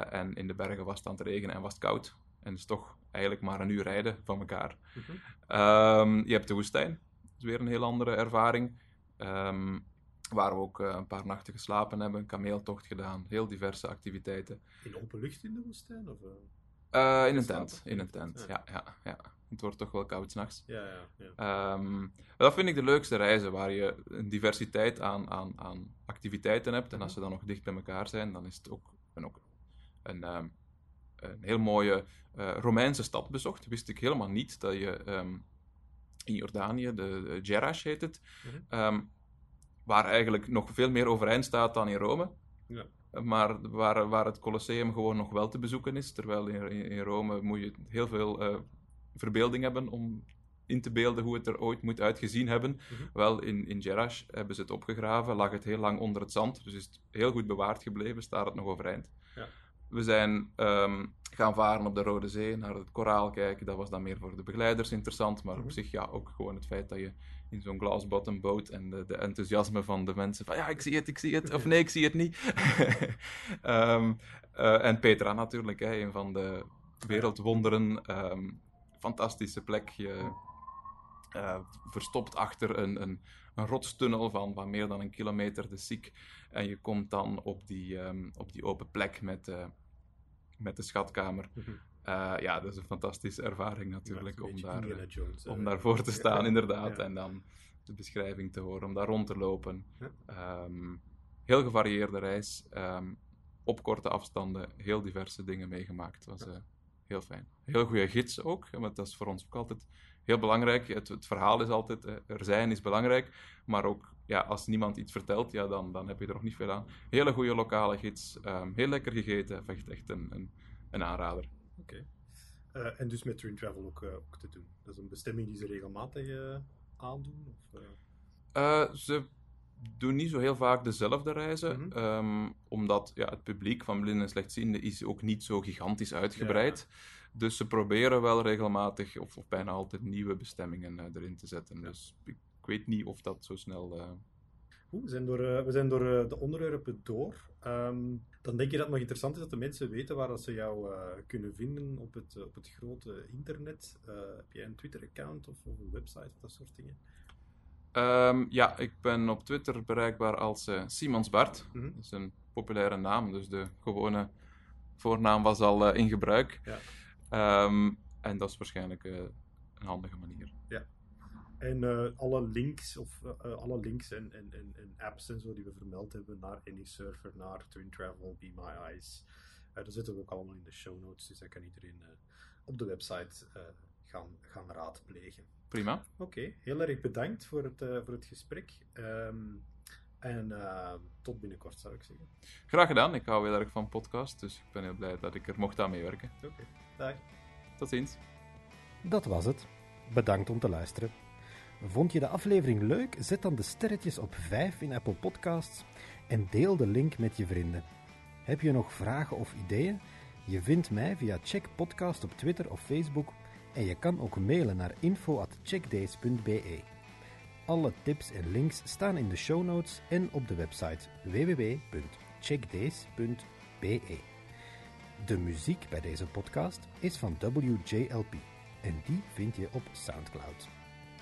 En 0.09 0.33
in 0.33 0.47
de 0.47 0.53
bergen 0.53 0.85
was 0.85 0.97
het 0.97 1.07
aan 1.07 1.15
het 1.15 1.27
regenen 1.27 1.55
en 1.55 1.61
was 1.61 1.73
het 1.73 1.81
koud. 1.81 2.15
En 2.39 2.49
het 2.49 2.59
is 2.59 2.65
toch 2.65 2.97
eigenlijk 3.11 3.43
maar 3.43 3.61
een 3.61 3.69
uur 3.69 3.83
rijden 3.83 4.17
van 4.23 4.39
elkaar. 4.39 4.77
Mm 4.93 5.03
-hmm. 5.03 6.27
je 6.27 6.33
hebt 6.33 6.47
de 6.47 6.53
woestijn, 6.53 6.99
is 7.43 7.49
weer 7.49 7.59
een 7.59 7.67
heel 7.67 7.83
andere 7.83 8.15
ervaring. 8.15 8.71
Um, 9.17 9.85
waar 10.33 10.51
we 10.51 10.59
ook 10.59 10.79
uh, 10.79 10.93
een 10.95 11.07
paar 11.07 11.25
nachten 11.25 11.53
geslapen 11.53 11.99
hebben, 11.99 12.19
een 12.19 12.25
kameeltocht 12.25 12.85
gedaan, 12.85 13.25
heel 13.29 13.47
diverse 13.47 13.87
activiteiten. 13.87 14.61
In 14.83 14.95
open 15.01 15.19
lucht 15.19 15.43
in 15.43 15.53
de 15.53 15.61
woestijn? 15.65 16.09
Of, 16.09 16.17
uh, 16.91 17.27
in 17.27 17.37
een 17.37 17.45
tent, 17.45 17.81
in 17.85 17.99
een 17.99 18.09
tent, 18.09 18.45
ja. 18.47 18.63
Ja, 18.65 18.73
ja, 18.73 18.95
ja. 19.03 19.17
Het 19.49 19.61
wordt 19.61 19.77
toch 19.77 19.91
wel 19.91 20.05
koud 20.05 20.31
s'nachts. 20.31 20.63
Ja, 20.65 20.85
ja, 20.85 21.31
ja. 21.37 21.73
Um, 21.73 22.11
dat 22.37 22.53
vind 22.53 22.67
ik 22.67 22.75
de 22.75 22.83
leukste 22.83 23.15
reizen, 23.15 23.51
waar 23.51 23.71
je 23.71 23.95
een 24.05 24.29
diversiteit 24.29 25.01
aan, 25.01 25.29
aan, 25.29 25.53
aan 25.55 25.93
activiteiten 26.05 26.73
hebt. 26.73 26.93
En 26.93 27.01
als 27.01 27.13
ze 27.13 27.19
dan 27.19 27.29
nog 27.29 27.43
dicht 27.43 27.63
bij 27.63 27.73
elkaar 27.73 28.07
zijn, 28.07 28.31
dan 28.31 28.45
is 28.45 28.57
het 28.57 28.69
ook, 28.69 28.93
ben 29.13 29.25
ook 29.25 29.39
een, 30.03 30.23
um, 30.35 30.51
een 31.15 31.43
heel 31.43 31.59
mooie 31.59 32.05
uh, 32.37 32.57
Romeinse 32.57 33.03
stad 33.03 33.29
bezocht. 33.29 33.67
Wist 33.67 33.89
ik 33.89 33.99
helemaal 33.99 34.29
niet 34.29 34.59
dat 34.59 34.73
je 34.73 35.09
um, 35.11 35.45
in 36.23 36.35
Jordanië, 36.35 36.93
de, 36.93 37.39
Jerash 37.41 37.83
heet 37.83 38.01
het, 38.01 38.21
mm 38.43 38.51
-hmm. 38.51 38.79
um, 38.79 39.09
waar 39.83 40.05
eigenlijk 40.05 40.47
nog 40.47 40.69
veel 40.73 40.89
meer 40.89 41.05
overeind 41.05 41.45
staat 41.45 41.73
dan 41.73 41.87
in 41.87 41.97
Rome. 41.97 42.29
Ja. 42.67 42.85
Maar 43.21 43.69
waar, 43.69 44.09
waar 44.09 44.25
het 44.25 44.39
Colosseum 44.39 44.93
gewoon 44.93 45.17
nog 45.17 45.31
wel 45.31 45.49
te 45.49 45.59
bezoeken 45.59 45.95
is. 45.95 46.11
Terwijl 46.11 46.47
in, 46.47 46.71
in 46.71 46.99
Rome 46.99 47.41
moet 47.41 47.59
je 47.59 47.73
heel 47.87 48.07
veel 48.07 48.43
uh, 48.43 48.59
verbeelding 49.15 49.63
hebben 49.63 49.87
om 49.87 50.23
in 50.65 50.81
te 50.81 50.91
beelden 50.91 51.23
hoe 51.23 51.33
het 51.33 51.47
er 51.47 51.59
ooit 51.59 51.81
moet 51.81 52.01
uitgezien 52.01 52.47
hebben. 52.47 52.71
Mm 52.71 52.97
-hmm. 52.97 53.09
Wel, 53.13 53.41
in, 53.41 53.67
in 53.67 53.79
Jerash 53.79 54.23
hebben 54.27 54.55
ze 54.55 54.61
het 54.61 54.71
opgegraven, 54.71 55.35
lag 55.35 55.51
het 55.51 55.63
heel 55.63 55.77
lang 55.77 55.99
onder 55.99 56.21
het 56.21 56.31
zand. 56.31 56.63
Dus 56.63 56.73
is 56.73 56.85
het 56.85 56.99
heel 57.11 57.31
goed 57.31 57.47
bewaard 57.47 57.83
gebleven, 57.83 58.21
staat 58.21 58.45
het 58.45 58.55
nog 58.55 58.65
overeind. 58.65 59.09
Ja. 59.35 59.47
We 59.89 60.01
zijn 60.01 60.51
um, 60.55 61.13
gaan 61.35 61.53
varen 61.53 61.85
op 61.85 61.95
de 61.95 62.03
Rode 62.03 62.27
Zee, 62.27 62.57
naar 62.57 62.75
het 62.75 62.91
koraal 62.91 63.29
kijken. 63.29 63.65
Dat 63.65 63.77
was 63.77 63.89
dan 63.89 64.03
meer 64.03 64.17
voor 64.17 64.35
de 64.35 64.43
begeleiders 64.43 64.91
interessant. 64.91 65.43
Maar 65.43 65.55
Mhm. 65.55 65.63
op 65.63 65.71
zich 65.71 65.91
ja, 65.91 66.07
ook 66.11 66.31
gewoon 66.35 66.55
het 66.55 66.65
feit 66.65 66.89
dat 66.89 66.99
je 66.99 67.11
in 67.49 67.61
zo'n 67.61 67.79
glass-bottom 67.79 68.41
boot 68.41 68.69
en 68.69 68.89
de, 68.89 69.05
de, 69.05 69.17
enthousiasme 69.17 69.83
van 69.83 70.05
de 70.05 70.15
mensen 70.15 70.45
van 70.45 70.55
ja, 70.55 70.67
ik 70.67 70.81
zie 70.81 70.95
het, 70.95 71.07
ik 71.07 71.17
zie 71.17 71.35
het, 71.35 71.53
of 71.53 71.65
nee, 71.65 71.79
ik 71.79 71.89
zie 71.89 72.03
het 72.03 72.13
niet. 72.13 72.37
um, 73.63 74.19
uh, 74.59 74.83
en 74.85 74.99
Petra 74.99 75.33
natuurlijk, 75.33 75.79
hè, 75.79 75.95
een 75.95 76.11
van 76.11 76.33
de 76.33 76.63
wereldwonderen. 77.07 78.01
Um, 78.31 78.61
fantastische 78.99 79.61
plek. 79.61 79.89
Je, 79.89 80.31
uh, 81.35 81.59
verstopt 81.91 82.35
achter 82.35 82.77
een, 82.77 83.01
een, 83.01 83.19
een 83.55 83.67
rotstunnel 83.67 84.29
van, 84.29 84.53
van 84.53 84.69
meer 84.69 84.87
dan 84.87 84.99
een 85.01 85.09
kilometer 85.09 85.69
de 85.69 85.77
ziek. 85.77 86.11
En 86.51 86.67
je 86.67 86.77
komt 86.77 87.09
dan 87.09 87.41
op 87.43 87.67
die, 87.67 87.97
um, 87.97 88.31
op 88.37 88.53
die 88.53 88.63
open 88.63 88.91
plek 88.91 89.21
met, 89.21 89.47
uh, 89.47 89.65
met 90.63 90.75
de 90.75 90.83
schatkamer. 90.83 91.49
Mhm. 91.53 91.69
Uh, 91.69 92.35
ja, 92.39 92.59
dat 92.59 92.71
is 92.71 92.77
een 92.77 92.85
fantastische 92.85 93.41
ervaring 93.41 93.91
natuurlijk 93.91 94.43
om, 94.43 94.61
daar, 94.61 94.81
Indiana 94.81 95.05
Jones, 95.05 95.47
om 95.47 95.59
uh, 95.59 95.65
daarvoor 95.65 96.01
te 96.01 96.11
staan, 96.21 96.45
inderdaad. 96.45 96.99
En 96.99 97.13
dan 97.13 97.43
de 97.83 97.93
beschrijving 97.93 98.53
te 98.53 98.59
horen, 98.59 98.87
om 98.87 98.93
daar 98.93 99.07
rond 99.07 99.27
te 99.27 99.37
lopen. 99.37 99.85
Um, 100.29 101.01
heel 101.43 101.63
gevarieerde 101.63 102.19
reis, 102.19 102.63
um, 102.77 103.17
op 103.63 103.83
korte 103.83 104.09
afstanden, 104.09 104.69
heel 104.77 105.01
diverse 105.01 105.43
dingen 105.43 105.69
meegemaakt. 105.69 106.25
Het 106.25 106.25
was 106.25 106.47
uh, 106.47 106.55
heel 107.07 107.21
fijn. 107.21 107.47
Heel 107.63 107.85
goede 107.85 108.07
gids 108.07 108.43
ook, 108.43 108.69
want 108.69 108.95
dat 108.95 109.07
is 109.07 109.15
voor 109.15 109.27
ons 109.27 109.45
ook 109.45 109.55
altijd 109.55 109.87
heel 110.23 110.39
belangrijk. 110.39 110.87
Het, 110.87 111.07
het 111.07 111.25
verhaal 111.25 111.61
is 111.61 111.69
altijd, 111.69 112.05
uh, 112.05 112.13
er 112.27 112.43
zijn 112.43 112.71
is 112.71 112.81
belangrijk, 112.81 113.31
maar 113.65 113.85
ook 113.85 114.12
ja, 114.25 114.39
als 114.39 114.67
niemand 114.67 114.97
iets 114.97 115.11
vertelt, 115.11 115.51
ja, 115.51 115.67
dan, 115.67 115.91
dan 115.91 116.07
heb 116.07 116.19
je 116.19 116.27
er 116.27 116.33
nog 116.33 116.43
niet 116.43 116.55
veel 116.55 116.71
aan. 116.71 116.85
Hele 117.09 117.33
goede 117.33 117.55
lokale 117.55 117.97
gids, 117.97 118.39
ehm, 118.39 118.71
heel 118.75 118.87
lekker 118.87 119.11
gegeten, 119.11 119.63
echt, 119.67 119.89
echt 119.89 120.09
een, 120.09 120.27
een, 120.29 120.51
een 120.91 121.03
aanrader. 121.03 121.45
Oké. 121.77 122.05
Eh, 122.71 122.99
en 122.99 123.07
dus 123.07 123.23
met 123.23 123.37
Train 123.37 123.55
Travel 123.55 123.85
ook, 123.85 124.01
uh, 124.01 124.15
ook, 124.15 124.37
te 124.37 124.49
doen. 124.49 124.65
Dat 124.83 124.93
is 124.93 125.03
een 125.03 125.09
bestemming 125.09 125.47
die 125.47 125.57
ze 125.57 125.65
regelmatig 125.65 126.27
uh, 126.27 126.55
aandoen? 126.95 127.45
Of, 127.47 128.99
ze 128.99 129.23
doen 129.97 130.15
niet 130.15 130.29
zo 130.29 130.39
heel 130.39 130.55
vaak 130.55 130.83
dezelfde 130.83 131.31
reizen, 131.31 131.79
mm 131.79 131.91
-hmm. 131.91 132.55
omdat 132.67 133.11
ja, 133.15 133.29
het 133.29 133.43
publiek 133.43 133.83
van 133.83 134.01
blinden 134.01 134.23
en 134.23 134.29
slechtzienden 134.29 134.81
is 134.81 135.03
ook 135.03 135.21
niet 135.21 135.43
zo 135.43 135.61
gigantisch 135.61 136.13
uitgebreid. 136.13 136.87
Dus 137.31 137.57
ze 137.57 137.67
proberen 137.67 138.21
wel 138.21 138.41
regelmatig, 138.41 139.17
of, 139.17 139.37
of 139.37 139.47
bijna 139.47 139.71
altijd, 139.71 140.01
nieuwe 140.01 140.35
bestemmingen 140.35 141.11
erin 141.15 141.35
te 141.35 141.47
zetten. 141.47 141.81
Ja. 141.81 141.87
Dus 141.87 142.15
ik, 142.23 142.37
ik, 142.63 142.69
weet 142.69 142.87
niet 142.87 143.05
of 143.05 143.21
dat 143.21 143.45
zo 143.45 143.55
snel... 143.55 144.17
Goed, 144.89 145.03
we 145.03 145.09
zijn 145.09 145.25
door, 145.25 145.65
we 145.65 145.71
zijn 145.71 145.89
door 145.89 146.29
de 146.29 146.39
onderwerpen 146.39 146.99
door. 147.03 147.53
Um, 147.67 148.23
dan 148.43 148.57
denk 148.57 148.71
je 148.71 148.77
dat 148.77 148.85
het 148.85 148.89
nog 148.89 148.99
interessant 148.99 149.35
is 149.35 149.41
dat 149.41 149.49
de 149.49 149.57
mensen 149.57 149.89
weten 149.89 150.15
waar 150.15 150.39
ze 150.39 150.53
jou 150.53 150.91
uh, 150.91 150.97
kunnen 151.27 151.55
vinden 151.55 151.97
op 151.97 152.13
het, 152.13 152.43
op 152.43 152.55
het 152.55 152.69
grote 152.69 153.25
internet. 153.31 153.99
Uh, 154.09 154.15
heb 154.35 154.51
jij 154.51 154.65
een 154.65 154.75
Twitter-account 154.75 155.47
of, 155.47 155.65
of, 155.65 155.79
een 155.79 155.91
website 155.91 156.29
of 156.33 156.39
dat 156.41 156.51
soort 156.51 156.73
dingen? 156.75 156.97
Um, 157.91 158.45
ja, 158.49 158.77
ik 158.77 158.93
ben 159.01 159.29
op 159.29 159.43
Twitter 159.43 159.83
bereikbaar 159.83 160.37
als 160.37 160.67
uh, 160.67 160.83
Simons 160.85 161.29
Bart. 161.29 161.65
Mm 161.73 161.81
-hmm. 161.81 161.93
Dat 161.95 162.03
is 162.03 162.11
een 162.11 162.31
populaire 162.53 162.97
naam, 162.97 163.31
dus 163.31 163.49
de 163.49 163.67
gewone 163.79 164.29
voornaam 164.95 165.43
was 165.43 165.59
al 165.59 165.93
in 165.93 166.09
gebruik. 166.09 166.61
Ja. 166.63 167.63
Um, 167.65 167.97
en 168.21 168.37
dat 168.37 168.49
is 168.49 168.57
waarschijnlijk 168.57 169.03
een 169.03 169.31
handige 169.85 170.17
manier. 170.17 170.53
Ja. 170.67 170.85
En 171.63 171.83
uh, 171.83 172.05
alle 172.15 172.41
links, 172.41 172.97
of 172.97 173.21
uh, 173.23 173.53
alle 173.53 173.79
links 173.79 174.11
en, 174.11 174.31
en, 174.31 174.47
en, 174.51 174.73
en, 174.75 174.93
apps 174.97 175.29
en 175.29 175.39
zo 175.39 175.53
die 175.53 175.63
we 175.63 175.73
vermeld 175.73 176.13
hebben 176.13 176.39
naar 176.39 176.61
AnySurfer, 176.67 177.31
naar 177.35 177.67
Twin 177.67 177.89
Travel, 177.89 178.37
Be 178.39 178.51
My 178.55 178.63
Eyes, 178.63 179.25
uh, 179.69 179.83
dat 179.83 179.93
zetten 179.93 180.13
we 180.13 180.19
ook 180.19 180.29
allemaal 180.29 180.55
in 180.55 180.63
de 180.63 180.71
show 180.71 181.01
notes. 181.01 181.27
Dus 181.27 181.39
dat 181.39 181.49
kan 181.49 181.63
iedereen 181.63 182.01
op 182.63 182.77
de 182.77 182.85
website 182.85 183.45
gaan, 184.05 184.27
gaan 184.39 184.71
raadplegen. 184.71 185.43
Prima. 185.67 185.93
Oké, 185.93 186.23
okay, 186.23 186.55
heel 186.59 186.81
erg 186.81 187.01
bedankt 187.01 187.45
voor 187.45 187.63
het, 187.63 187.77
voor 187.77 188.13
het 188.13 188.25
gesprek. 188.25 188.71
Um, 188.93 189.63
en 190.19 190.53
tot 191.21 191.39
binnenkort 191.39 191.79
zou 191.79 191.93
ik 191.93 192.03
zeggen. 192.03 192.27
Graag 192.65 192.87
gedaan. 192.87 193.15
Ik 193.15 193.25
hou 193.25 193.49
heel 193.49 193.59
erg 193.59 193.71
van 193.71 193.89
podcast, 193.89 194.39
dus 194.39 194.57
ik 194.57 194.71
ben 194.71 194.83
heel 194.83 194.95
blij 194.95 195.17
dat 195.19 195.35
ik 195.35 195.47
er 195.47 195.59
mocht 195.59 195.79
aan 195.79 195.89
meewerken. 195.89 196.31
Oké, 196.37 196.45
okay. 196.45 196.67
dag. 196.97 197.15
Tot 197.77 197.89
ziens. 197.89 198.17
Dat 199.03 199.25
was 199.25 199.45
het. 199.45 199.67
Bedankt 200.13 200.49
om 200.49 200.59
te 200.59 200.69
luisteren. 200.69 201.22
Vond 201.87 202.11
je 202.11 202.19
de 202.19 202.27
aflevering 202.27 202.81
leuk? 202.81 203.15
Zet 203.19 203.41
dan 203.41 203.55
de 203.55 203.61
sterretjes 203.61 204.17
op 204.17 204.35
5 204.35 204.81
in 204.81 204.93
Apple 204.93 205.13
Podcasts 205.13 205.83
en 206.27 206.47
deel 206.49 206.75
de 206.75 206.87
link 206.87 207.17
met 207.17 207.37
je 207.37 207.45
vrienden. 207.45 207.83
Heb 208.43 208.61
je 208.61 208.71
nog 208.71 208.93
vragen 208.93 209.37
of 209.37 209.53
ideeën? 209.65 209.99
Je 210.45 210.61
vindt 210.61 210.91
mij 210.91 211.15
via 211.15 211.37
Check 211.43 211.69
Podcast 211.75 212.23
op 212.23 212.37
Twitter 212.37 212.71
of 212.71 212.81
Facebook 212.81 213.33
en 213.73 213.85
je 213.85 213.95
kan 213.95 214.21
ook 214.21 214.37
mailen 214.37 214.75
naar 214.75 214.93
info@checkdays.be. 214.99 216.81
Alle 217.65 217.93
tips 218.03 218.31
en 218.31 218.51
links 218.51 218.81
staan 218.83 219.17
in 219.17 219.29
de 219.29 219.35
show 219.35 219.63
notes 219.63 220.01
en 220.09 220.29
op 220.31 220.47
de 220.47 220.55
website 220.55 221.07
www.checkdays.be. 221.23 224.19
De 225.25 225.37
muziek 225.37 225.85
bij 225.89 226.01
deze 226.01 226.25
podcast 226.25 226.79
is 226.99 227.17
van 227.17 227.37
WJLP 227.39 228.33
en 228.81 229.01
die 229.05 229.21
vind 229.33 229.55
je 229.55 229.67
op 229.71 229.83
SoundCloud. 229.91 230.82